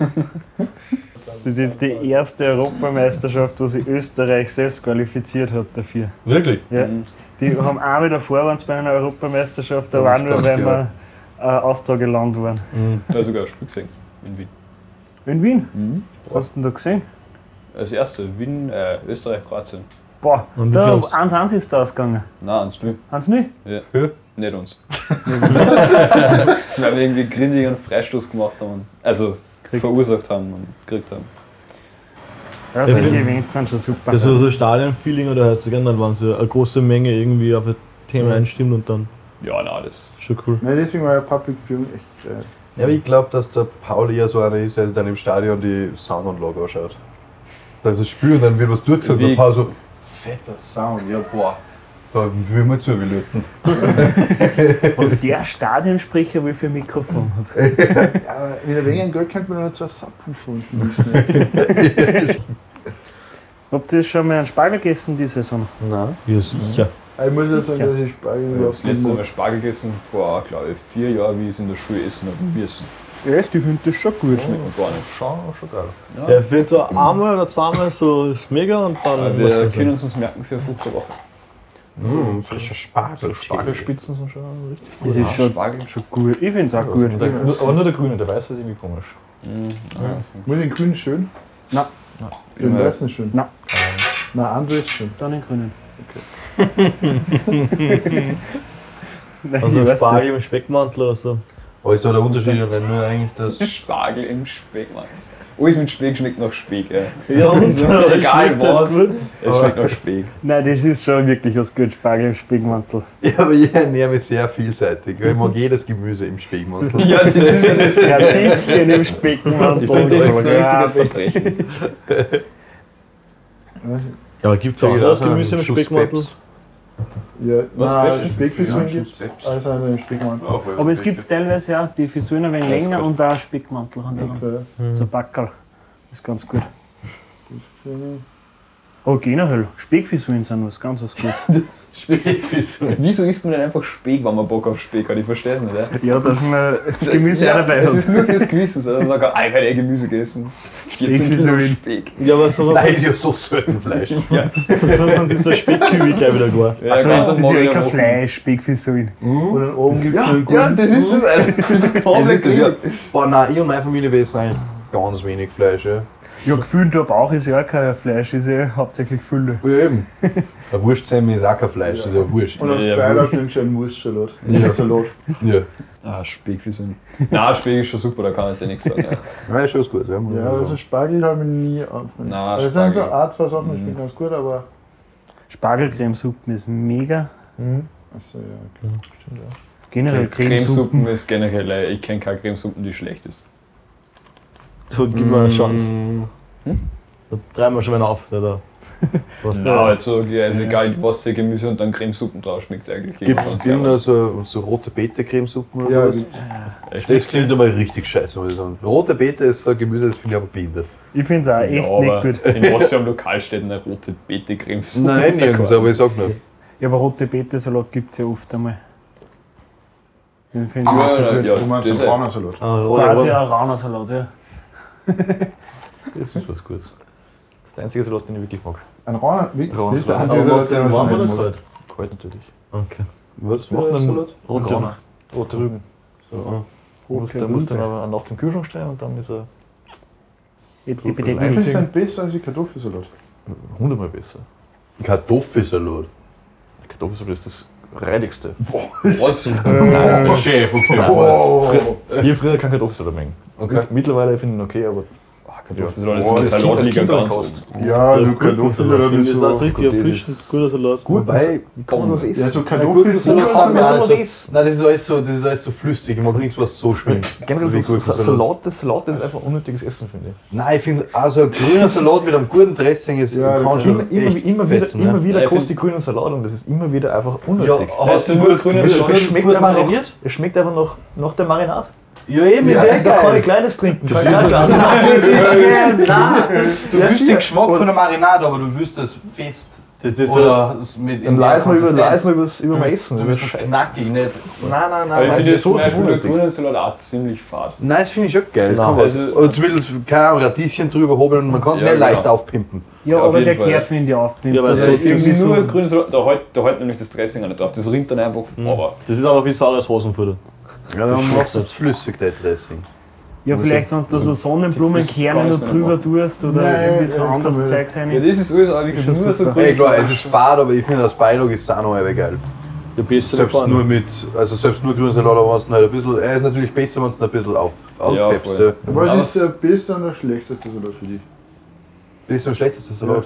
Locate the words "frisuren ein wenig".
132.08-132.70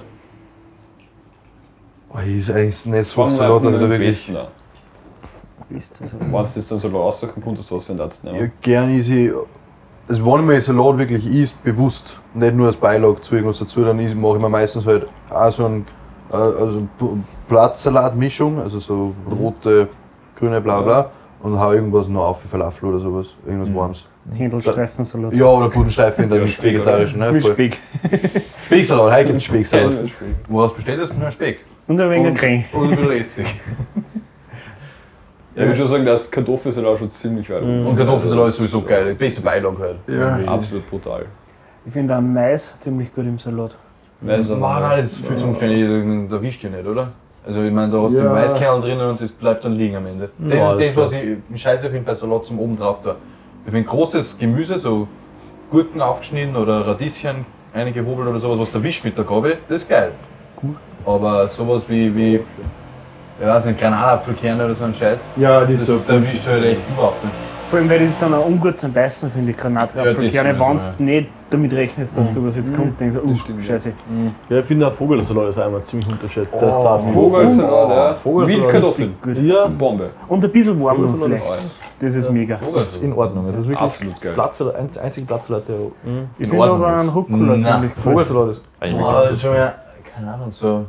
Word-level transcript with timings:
Oh, 2.10 2.18
ist 2.18 2.50
eigentlich 2.50 2.86
nicht 2.86 3.10
so 3.10 3.28
Salat, 3.28 3.66
also 3.66 3.80
wirklich. 3.80 3.98
Besten 4.26 4.36
an. 5.70 5.76
Ist 5.76 6.00
das 6.00 6.10
so. 6.10 6.20
Wenn 6.20 6.30
du 6.32 6.38
jetzt 6.38 6.70
den 6.70 6.78
Salat 6.78 6.96
aussuchen 7.00 7.42
konntest, 7.42 7.70
was 7.72 7.84
für 7.84 7.92
einen 7.92 8.00
Arzt 8.00 8.24
Ja, 8.24 8.32
nehmen. 8.32 8.52
gern 8.60 8.90
easy. 8.90 9.32
Also 10.06 10.24
wenn 10.26 10.40
ich 10.40 10.46
mir 10.46 10.60
Salat 10.60 10.98
wirklich 10.98 11.26
isst, 11.26 11.62
bewusst, 11.64 12.20
nicht 12.34 12.54
nur 12.54 12.66
als 12.66 12.76
Beilage 12.76 13.20
zu 13.22 13.34
irgendwas 13.36 13.58
dazu, 13.60 13.82
dann 13.84 13.96
mache 13.96 14.06
ich 14.36 14.42
mir 14.42 14.48
meistens 14.50 14.84
halt 14.84 15.06
auch 15.30 15.50
so 15.52 15.64
ein 15.66 15.86
äh, 16.30 16.36
also 16.36 16.86
Blattsalat-Mischung, 17.48 18.58
also 18.60 18.78
so 18.80 19.14
rote, 19.30 19.88
grüne, 20.36 20.60
bla 20.60 20.82
bla, 20.82 21.10
und 21.42 21.58
hau 21.58 21.72
irgendwas 21.72 22.08
noch 22.08 22.24
auf 22.26 22.44
wie 22.44 22.48
Falafel 22.48 22.88
oder 22.90 22.98
sowas, 22.98 23.28
irgendwas 23.46 23.68
Mhm. 23.70 23.74
Warmes. 23.76 24.04
Händelstreifensalat. 24.34 25.36
Ja, 25.36 25.46
oder 25.46 25.68
Pudenstreifen 25.68 26.24
in 26.24 26.30
der 26.30 26.38
Ja, 26.38 26.44
nicht 26.44 26.54
Speck, 26.54 26.74
vegetarischen. 26.74 27.18
Ne? 27.20 27.32
Mit. 27.32 27.44
Speck. 27.44 27.78
Specksalat, 28.62 29.12
heute 29.12 29.26
gibt 29.26 29.36
es 29.38 29.44
Specksalat. 29.44 29.92
Ja, 29.92 30.10
Wo 30.48 30.62
hast 30.62 30.70
du 30.72 30.76
bestellt? 30.76 31.00
Das 31.02 31.12
nur 31.16 31.30
Speck. 31.30 31.64
Und 31.86 32.00
ein 32.00 32.10
wenig 32.10 32.28
Und- 32.28 32.34
Creme. 32.38 32.64
Und 32.72 32.90
ein 32.92 32.96
bisschen 32.96 33.12
Essig. 33.12 33.46
ich 35.54 35.60
würde 35.60 35.76
schon 35.76 35.86
sagen, 35.86 36.04
dass 36.06 36.30
Kartoffelsalat 36.30 36.98
schon 36.98 37.10
ziemlich 37.10 37.48
weit 37.50 37.62
oben 37.62 37.86
Und 37.86 37.96
Kartoffelsalat 37.96 38.48
ist 38.48 38.56
sowieso 38.56 38.82
geil. 38.82 39.14
Beste 39.14 39.40
Beilage 39.40 39.78
halt. 39.78 39.96
Ja. 40.08 40.38
Absolut 40.52 40.88
brutal. 40.90 41.26
Ich 41.86 41.92
finde 41.92 42.16
auch 42.16 42.20
Mais 42.20 42.74
ziemlich 42.78 43.14
gut 43.14 43.24
im 43.26 43.38
Salat. 43.38 43.76
Weißt 44.20 44.50
du, 44.50 44.56
Mann, 44.56 44.82
nein, 44.82 45.00
das 45.00 45.12
ist 45.12 45.26
viel 45.26 45.36
zu 45.36 45.44
umständlich, 45.46 46.28
da 46.30 46.36
erwischt 46.36 46.64
ihr 46.64 46.70
nicht, 46.70 46.86
oder? 46.86 47.08
Also 47.46 47.60
ich 47.62 47.70
meine, 47.72 47.92
da 47.92 48.00
hast 48.00 48.12
du 48.12 48.16
Ja. 48.18 48.22
den 48.24 48.32
Maiskernel 48.32 48.80
drinnen 48.80 49.10
und 49.10 49.20
das 49.20 49.30
bleibt 49.32 49.64
dann 49.66 49.72
liegen 49.74 49.96
am 49.96 50.06
Ende. 50.06 50.30
Das 50.38 50.54
Ja, 50.58 50.70
ist 50.72 50.78
das 50.80 50.86
das, 50.86 50.96
was 50.96 51.12
ich 51.52 51.60
scheiße 51.62 51.90
finde 51.90 52.04
bei 52.06 52.14
Salat 52.14 52.46
zum 52.46 52.58
oben 52.58 52.78
drauf 52.78 52.98
da. 53.04 53.16
Ich 53.66 53.70
finde 53.72 53.86
großes 53.86 54.38
Gemüse, 54.38 54.78
so 54.78 55.06
Gurken 55.70 56.00
aufgeschnitten 56.00 56.56
oder 56.56 56.86
Radieschen 56.86 57.44
eingehobelt 57.74 58.28
oder 58.28 58.40
sowas, 58.40 58.58
was 58.60 58.72
du 58.72 58.78
erwischt 58.78 59.04
mit 59.04 59.18
der 59.18 59.24
Gabel, 59.24 59.58
das 59.68 59.82
ist 59.82 59.88
geil. 59.90 60.12
Aber 61.04 61.46
sowas 61.48 61.84
wie, 61.88 62.14
wie 62.16 62.40
ich 63.40 63.46
weiß 63.46 63.64
nicht, 63.66 63.80
Granatapfelkerne 63.80 64.64
oder 64.64 64.74
so 64.74 64.84
ein 64.84 64.94
Scheiß, 64.94 65.18
Ja, 65.36 65.64
die 65.64 65.74
das, 65.74 65.82
ist 65.82 65.88
so. 65.88 65.98
da 66.06 66.14
erwischt 66.14 66.46
du 66.46 66.50
halt 66.50 66.64
echt 66.64 66.80
überhaupt 66.90 67.22
nicht. 67.24 67.34
Vor 67.66 67.78
allem, 67.78 67.88
weil 67.90 67.98
das 67.98 68.16
dann 68.16 68.34
auch 68.34 68.46
ungut 68.46 68.78
zum 68.78 68.92
Beißen, 68.92 69.30
finde 69.30 69.50
ich, 69.50 69.56
Ja, 69.56 69.62
Granatapfelkerne. 69.62 70.56
das 70.56 70.94
wenn 70.98 71.06
du 71.06 71.12
nicht 71.12 71.28
damit 71.50 71.72
rechnest, 71.72 72.16
dass 72.16 72.32
sowas 72.32 72.56
jetzt 72.56 72.74
kommt, 72.76 73.00
denkst 73.00 73.16
du, 73.16 73.22
Das 73.22 73.30
uh, 73.30 73.36
stimmt, 73.38 73.60
ja. 73.60 73.66
scheiße. 73.66 73.92
Ja, 74.48 74.58
ich 74.58 74.64
finde 74.66 74.86
auch 74.86 74.92
Vogelsalat 74.92 75.50
ist 75.50 75.58
einmal 75.58 75.82
ziemlich 75.82 76.08
unterschätzt. 76.08 76.54
Oh. 76.60 76.98
Vogelsalat, 76.98 77.90
ja. 77.90 78.14
Vogelsalat 78.14 78.56
Wildskartoffeln. 78.56 79.14
Gut. 79.22 79.38
Ja, 79.38 79.66
Bombe. 79.66 80.10
Und 80.28 80.44
ein 80.44 80.52
bisschen 80.52 80.80
warm 80.82 81.18
vielleicht. 81.20 81.44
Das 81.98 82.14
ist 82.14 82.30
mega. 82.30 82.58
ist 82.76 83.02
in 83.02 83.12
Ordnung. 83.12 83.46
Das 83.46 83.56
ist 83.56 83.68
wirklich 83.68 83.78
Absolut 83.80 84.20
geil. 84.20 84.34
Platzsalat, 84.34 84.76
ein, 84.76 84.88
einziger 85.02 85.26
Platzsalat, 85.26 85.68
der 85.68 85.76
Ich 86.38 86.44
in 86.44 86.50
finde 86.50 86.64
aber 86.64 86.96
einen 86.96 87.08
Rucola 87.08 87.58
ziemlich 87.58 87.92
cool. 87.96 88.02
Vogelsalat 88.02 88.50
ist 88.50 88.64
eigentlich 88.80 89.00
Boah, 89.00 89.28
das 89.30 89.40
schon 89.40 89.52
mehr, 89.52 89.74
keine 90.14 90.34
Ahnung, 90.34 90.50
so. 90.50 90.84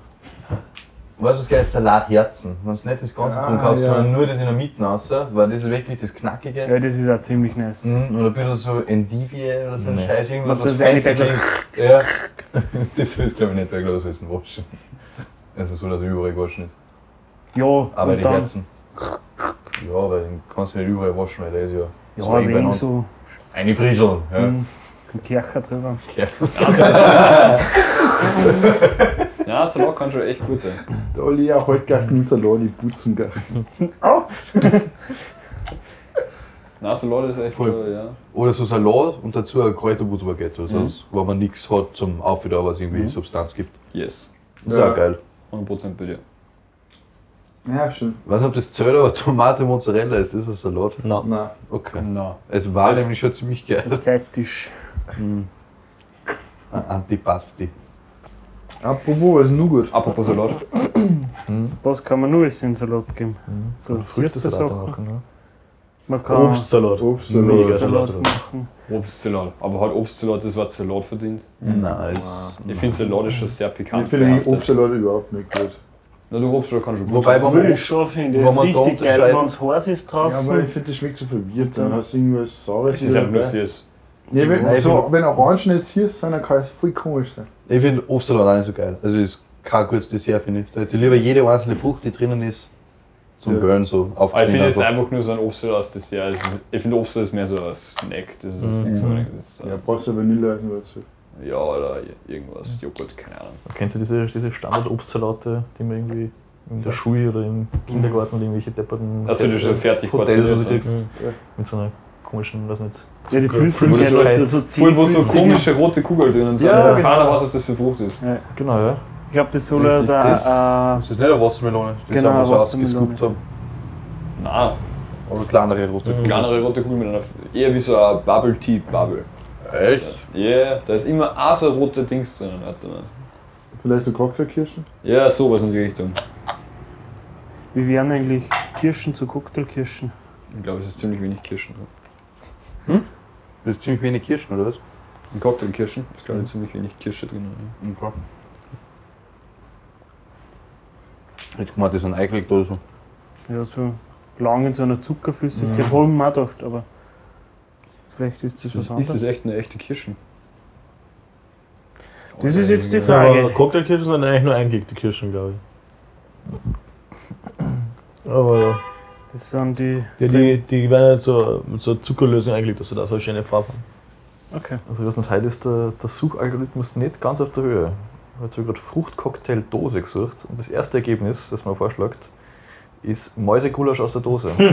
Weißt 1.18 1.36
du, 1.36 1.40
was 1.40 1.48
geil 1.50 1.62
ist? 1.62 1.72
Salatherzen. 1.72 2.58
Wenn 2.64 2.76
du 2.76 2.90
nicht 2.90 3.02
das 3.02 3.16
Ganze 3.16 3.40
Ah, 3.40 3.46
drum 3.48 3.60
kaufst, 3.60 3.84
ja. 3.86 3.94
sondern 3.94 4.12
nur 4.12 4.28
das 4.28 4.38
in 4.38 4.44
der 4.44 4.52
Mitte 4.52 4.84
raus, 4.84 5.10
weil 5.32 5.50
das 5.50 5.60
ist 5.64 5.70
wirklich 5.70 6.02
das 6.02 6.14
Knackige. 6.14 6.68
Ja, 6.68 6.78
das 6.80 6.96
ist 6.98 7.10
auch 7.10 7.22
ziemlich 7.22 7.56
nice. 7.56 7.86
Mhm, 7.86 8.18
oder 8.20 8.28
ein 8.28 8.34
bisschen 8.34 8.56
so 8.56 8.82
Endivie 8.82 9.50
oder 9.66 9.78
so 9.78 9.88
ein 9.90 9.96
Nee. 9.96 10.06
Scheiß, 10.06 10.30
irgendwas. 10.32 10.66
Was 10.66 10.78
Besser- 10.78 11.26
ist. 11.34 11.78
Ja. 11.78 12.00
Das 12.98 13.18
ist, 13.18 13.36
glaube 13.38 13.52
ich, 13.54 13.60
nicht 13.60 13.72
der 13.72 13.82
Glas, 13.82 14.04
was 14.06 14.22
ein 14.22 14.30
Waschen. 14.30 14.64
Also 15.58 15.76
so, 15.76 15.90
dass 15.90 16.02
er 16.02 16.10
überall 16.10 16.36
waschen 16.38 16.66
ist. 16.66 16.76
Ja, 17.58 17.64
Aber 17.66 18.12
und 18.12 18.18
die 18.18 18.22
dann, 18.22 18.34
Herzen. 18.34 18.66
Ja, 19.90 19.94
aber 19.98 20.20
den 20.20 20.42
kannst 20.54 20.74
du 20.76 20.80
nicht 20.80 20.88
überall 20.90 21.18
waschen, 21.18 21.44
weil 21.46 21.52
der 21.52 21.62
ist 21.64 21.72
ja. 21.72 21.80
ja, 22.18 22.24
so 22.24 22.32
ein 22.34 22.48
wenig 22.48 22.74
so 22.76 23.04
Eine 23.54 23.74
Bridgeln. 23.74 24.22
Ja. 24.32 24.38
ein 24.38 24.66
Kercher 25.24 25.62
drüber. 25.62 25.98
Ja, 29.46 29.68
Salat 29.68 29.96
kann 29.96 30.12
schon 30.12 30.22
echt 30.24 30.46
gut 30.46 30.62
sein. 30.62 30.74
Der 31.16 31.24
Olli 31.24 31.52
auch 31.54 31.66
heute 31.68 31.86
gleich 31.86 32.08
den 32.08 32.24
Salat, 32.24 32.62
die 32.62 32.68
putzen 32.68 33.16
gleich. 33.16 33.32
Na, 36.82 36.96
Salat 36.96 37.32
ist 37.32 37.38
echt 37.40 37.56
Voll. 37.56 37.92
ja. 37.92 38.10
Oder 38.34 38.54
so 38.54 38.66
Salat 38.66 39.16
und 39.24 39.36
dazu 39.36 39.62
ein 39.64 39.76
Kräuterbutterbaguette, 39.76 40.62
also 40.64 40.76
Mhm. 40.78 40.84
das, 40.84 41.04
wo 41.10 41.24
man 41.24 41.40
nichts 41.40 41.70
hat 41.70 41.96
zum 41.96 42.22
Aufwieder, 42.22 42.64
was 42.66 42.80
irgendwie 42.80 43.04
Mhm. 43.04 43.10
Substanz 43.10 43.54
gibt. 43.56 43.70
Yes. 43.94 44.28
Das 44.66 44.74
ist 44.74 44.80
Ja. 44.80 44.92
auch 44.92 44.96
geil. 44.96 45.18
100% 45.52 45.98
bei 45.98 46.06
dir. 46.06 46.20
Ja, 47.68 47.90
schon. 47.90 48.14
Ich 48.26 48.30
weiß 48.32 48.42
nicht, 48.42 48.48
ob 48.50 48.54
das 48.54 48.72
zählt, 48.74 48.96
aber 48.96 49.14
Tomate 49.14 49.64
Mozzarella 49.64 50.18
ist 50.18 50.34
das 50.36 50.48
ein 50.48 50.56
Salat? 50.58 50.94
Nein. 51.04 51.22
Nein. 51.26 51.50
Okay. 51.72 52.02
Na. 52.06 52.36
Es 52.50 52.72
war 52.74 52.92
Das- 52.92 53.02
nämlich 53.02 53.20
schon 53.20 53.34
ziemlich 53.34 53.66
geil. 53.66 53.84
Seitisch. 53.88 54.70
Ein 55.08 55.48
Antipasti. 56.90 57.70
Apropos, 58.84 59.46
ist 59.46 59.52
nur 59.52 59.68
gut? 59.70 59.90
Apropos 59.94 60.28
Salat. 60.28 60.66
Was 61.84 62.04
kann 62.04 62.22
man 62.22 62.32
nur 62.32 62.42
alles 62.42 62.62
in 62.64 62.76
Salat 62.76 63.16
geben? 63.16 63.36
So 63.78 64.02
süße 64.02 64.50
Sachen. 64.50 64.86
machen. 64.86 65.06
Ja. 65.10 65.22
Man 66.08 66.22
kann 66.24 66.46
Obstsalat. 66.48 67.02
Obstsalat. 67.02 67.46
Mega 67.48 67.64
Salat 67.64 68.10
Salat. 68.12 68.24
machen. 68.24 68.68
Obstsalat. 68.92 69.54
Aber 69.60 69.82
hat 69.82 69.92
Obstsalat 69.96 70.44
das 70.44 70.56
Wort 70.56 70.72
Salat 70.72 71.06
verdient? 71.06 71.42
Nice. 71.60 72.20
Ich 72.68 72.78
finde 72.80 72.96
Salat 72.96 73.26
ist 73.28 73.34
schon 73.36 73.48
sehr 73.48 73.70
pikant. 73.70 74.04
Ich 74.04 74.10
finde. 74.10 74.42
Obstsalat 74.46 74.92
überhaupt 74.92 75.34
nicht 75.34 75.52
gut. 75.52 75.72
Na, 76.30 76.40
du 76.40 76.56
Obstsalat 76.56 76.86
kann 76.86 76.98
schon 76.98 77.06
gut 77.08 77.16
Wobei, 77.16 77.36
wenn 77.36 77.44
man 77.44 77.54
Würde 77.54 77.68
ich 77.70 77.74
Obst, 77.76 77.86
schon 77.86 78.08
finden. 78.10 78.34
wenn 78.46 78.46
Das 78.46 78.66
ist 78.66 78.76
richtig 78.78 79.00
geil, 79.02 79.22
wenn 79.36 79.46
es 79.46 79.62
heiß 79.62 79.88
ist 79.88 80.12
Ja, 80.12 80.18
aber 80.20 80.24
draußen. 80.30 80.60
ich 80.60 80.66
finde, 80.72 80.88
das 80.90 80.98
schmeckt 80.98 81.18
so 81.18 81.26
verwirrt. 81.26 81.78
Dann 81.78 81.94
hast 81.94 82.14
du 82.14 82.18
irgendwas 82.18 82.66
Saures. 82.66 82.96
Es 82.96 83.02
ist 83.04 83.16
einfach 83.16 83.32
nur 83.32 83.42
dabei. 83.42 83.52
süß. 83.66 83.88
Nee, 84.32 84.50
wenn, 84.50 84.64
Nein, 84.64 84.76
ich 84.78 84.84
so, 84.84 85.08
wenn 85.12 85.24
Orangen 85.24 85.76
nicht 85.76 85.86
süß 85.86 86.20
sind, 86.20 86.32
dann 86.32 86.42
kann 86.42 86.58
es 86.58 86.70
voll 86.70 86.92
komisch 86.92 87.34
sein. 87.36 87.48
Ich 87.70 87.82
finde 87.82 88.04
Obstsalat 88.08 88.48
auch 88.48 88.58
nicht 88.58 88.66
so 88.68 88.74
geil. 88.74 88.98
Also 89.02 89.18
ist 89.18 89.44
kein 89.64 89.88
gutes 89.88 90.10
Dessert, 90.10 90.44
finde 90.44 90.62
ich. 90.62 90.68
Da 90.72 90.82
hätte 90.82 90.96
ich 90.96 91.02
lieber 91.02 91.16
jede 91.16 91.48
einzelne 91.48 91.76
Frucht, 91.76 92.04
die 92.04 92.12
drinnen 92.12 92.42
ist, 92.44 92.68
zum 93.40 93.56
Ja. 93.56 93.60
Burn 93.60 93.86
so 93.86 94.04
Aber 94.04 94.10
ich 94.12 94.18
aufgeschnitten. 94.20 94.52
finde, 94.52 94.68
es 94.68 94.76
ist 94.78 94.84
einfach. 94.84 95.12
nur 95.12 95.24
so 95.24 95.32
ein 95.32 95.40
Obstsalat 95.40 95.76
als 95.78 95.92
Dessert. 95.92 96.36
Es 96.36 96.42
ist, 96.54 96.62
ich 96.72 96.82
finde, 96.82 96.98
Obstsalat 96.98 97.28
ist 97.30 97.34
mehr 97.34 97.48
so 97.48 97.64
ein 97.64 97.76
Snack. 97.76 98.28
Das 98.42 98.56
ist 98.56 98.64
Mhm. 98.64 99.14
nichts 99.16 99.58
so 99.58 99.68
Ja, 99.68 99.78
brauchst 99.84 100.08
du 100.08 100.16
Vanille 100.16 100.60
dazu. 100.78 101.00
ja, 101.44 101.58
oder 101.58 101.98
irgendwas. 102.28 102.80
Joghurt, 102.82 103.18
keine 103.18 103.40
Ahnung. 103.42 103.54
Kennst 103.74 103.96
du 103.96 104.00
diese, 104.00 104.26
diese 104.28 104.52
Standard-Obstsalate, 104.52 105.64
die 105.80 105.84
man 105.84 105.98
irgendwie 105.98 106.32
in 106.70 106.82
der 106.84 106.92
Schule 106.92 107.30
oder 107.30 107.46
im 107.46 107.68
Kindergarten 107.86 108.36
oder 108.38 108.44
irgendwelche 108.46 108.72
depperten 108.72 109.26
Also, 109.28 109.48
die 109.48 109.60
schon 109.60 109.76
fertig 109.78 110.12
Hotels 110.12 110.40
oder 110.40 110.58
so 110.60 110.70
kriegst? 110.70 110.90
Mit 111.58 111.68
so 111.68 111.78
einer 111.78 111.92
komischen, 112.26 112.68
weiß 112.68 112.80
nicht. 112.80 112.96
Ja, 113.32 113.40
die 113.40 113.48
Zucker- 113.48 113.58
Flüssigkeit, 113.60 114.10
Zucker- 114.10 114.24
was 114.24 114.38
da 114.38 114.46
so 114.46 114.62
zehn 114.62 114.84
Voll, 114.84 114.96
wo 114.98 115.08
so 115.08 115.32
komische 115.38 115.72
ist. 115.72 115.78
rote 115.78 116.02
Kugeln 116.02 116.32
drinnen 116.34 116.58
sind. 116.58 116.68
Ja, 116.70 116.80
Ja, 116.90 116.96
genau. 116.96 117.10
Keiner 117.10 117.32
weiß, 117.32 117.42
was 117.44 117.52
das 117.54 117.64
für 117.66 117.76
Frucht 117.76 118.00
ist. 118.02 118.20
Genau, 118.56 118.80
ja. 118.80 118.98
Ich 119.28 119.32
glaube, 119.34 119.50
das 119.52 119.68
soll 119.68 119.86
ja 119.86 120.02
da. 120.04 120.96
Das 121.00 121.10
ist 121.12 121.20
nicht 121.20 121.30
eine 121.30 121.42
Wassermelone. 121.42 121.92
Das 121.94 122.02
ist 122.02 122.14
Genau, 122.14 122.30
so 122.32 122.36
eine 122.38 122.50
Wassermelone 122.62 122.96
ausgescoopt 123.14 123.22
haben. 123.22 123.36
Nein, 124.44 124.72
Aber 125.32 125.44
kleinere 125.46 125.90
rote 125.90 126.14
Mhm. 126.14 126.24
kleinere 126.24 126.62
rote 126.62 126.82
Kugel 126.84 126.98
mit 127.00 127.08
einer. 127.10 127.20
eher 127.54 127.74
wie 127.74 127.80
so 127.80 127.98
ein 127.98 128.24
Bubble 128.24 128.56
Tea 128.60 128.80
Bubble. 128.92 129.26
Echt? 129.74 130.04
Ja, 130.34 130.40
yeah, 130.40 130.80
da 130.86 130.94
ist 130.94 131.08
immer 131.08 131.32
auch 131.36 131.56
so 131.56 131.70
rote 131.72 132.04
Dings 132.04 132.38
drinnen. 132.38 132.62
Warte 132.64 132.88
mal. 132.88 133.00
Vielleicht 133.82 134.06
eine 134.06 134.16
Cocktailkirschen? 134.16 134.86
Ja, 135.04 135.30
sowas 135.30 135.62
in 135.62 135.72
die 135.72 135.80
Richtung. 135.80 136.12
Wie 137.74 137.88
wären 137.88 138.12
eigentlich 138.12 138.48
Kirschen 138.80 139.14
zu 139.16 139.26
Cocktailkirschen? 139.26 140.12
Ich 140.56 140.64
glaube, 140.64 140.80
es 140.82 140.88
ist 140.88 141.00
ziemlich 141.00 141.22
wenig 141.22 141.42
Kirschen 141.44 141.74
drin. 141.76 141.88
Das 143.64 143.78
ist 143.78 143.84
ziemlich 143.84 144.02
wenig 144.04 144.24
Kirschen, 144.24 144.56
oder 144.56 144.68
was? 144.68 144.80
In 145.34 145.40
Cocktailkirschen 145.40 146.06
ist, 146.16 146.26
glaube 146.26 146.42
ich, 146.44 146.52
ziemlich 146.52 146.74
wenig 146.74 146.98
Kirsche 147.00 147.26
drin. 147.26 147.48
Ja. 147.82 147.90
Okay. 148.08 148.14
Jetzt 151.58 151.70
guck 151.70 151.78
mal, 151.78 151.88
das 151.88 151.98
ist 151.98 152.06
ein 152.06 152.14
eingelegt 152.14 152.52
oder 152.52 152.66
so. 152.66 152.78
Ja, 153.50 153.66
so 153.66 153.94
lang 154.38 154.68
in 154.68 154.74
so 154.74 154.84
einer 154.84 155.02
Zuckerflüssigkeit. 155.02 155.92
Mhm. 155.92 155.92
Haben 155.92 156.18
wir 156.18 156.28
auch 156.28 156.34
gedacht, 156.34 156.64
aber 156.64 156.84
vielleicht 158.10 158.44
ist 158.44 158.64
das 158.64 158.76
was 158.76 158.76
Ist, 158.76 158.82
ist 158.86 158.92
anderes. 158.92 159.08
das 159.08 159.24
echt 159.24 159.46
eine 159.46 159.56
echte 159.56 159.78
Kirschen? 159.78 160.16
Das 162.42 162.56
ist 162.56 162.70
jetzt 162.70 162.92
die 162.92 162.98
Aber 162.98 163.06
Frage. 163.06 163.50
Cocktailkirschen 163.54 164.06
sind 164.06 164.24
eigentlich 164.24 164.44
nur 164.44 164.56
eingelegte 164.56 164.94
Kirschen, 164.94 165.32
glaube 165.32 165.54
ich. 168.26 168.26
Aber 168.30 168.60
ja. 168.60 168.80
Das 169.36 169.50
sind 169.50 169.78
die. 169.78 170.02
Die, 170.18 170.30
die, 170.30 170.60
die 170.60 170.90
werden 170.90 171.10
halt 171.10 171.22
so 171.22 171.62
mit 171.68 171.82
so 171.82 171.96
Zuckerlösung 171.96 172.54
eingelegt, 172.54 172.80
dass 172.80 172.88
sie 172.88 172.96
da 172.96 173.06
so 173.06 173.16
eine 173.16 173.22
schöne 173.22 173.44
Farbe 173.44 173.68
haben. 173.68 173.84
Okay. 174.56 174.78
Also 174.88 175.06
weiß 175.06 175.18
nicht, 175.18 175.30
heute 175.30 175.46
ist 175.46 175.66
der, 175.66 175.92
der 176.02 176.08
Suchalgorithmus 176.08 176.96
nicht 176.96 177.20
ganz 177.20 177.42
auf 177.42 177.52
der 177.52 177.64
Höhe. 177.64 177.92
Ich 178.50 178.58
habe 178.58 178.66
gerade 178.66 178.80
Fruchtcocktail-Dose 178.80 180.00
gesucht 180.00 180.46
und 180.50 180.58
das 180.58 180.70
erste 180.70 181.00
Ergebnis, 181.00 181.50
das 181.50 181.66
man 181.66 181.76
vorschlägt, 181.76 182.30
ist 183.04 183.38
Mäusegulasch 183.38 184.00
aus 184.00 184.14
der 184.14 184.22
Dose. 184.22 184.54
Ja, 184.58 184.70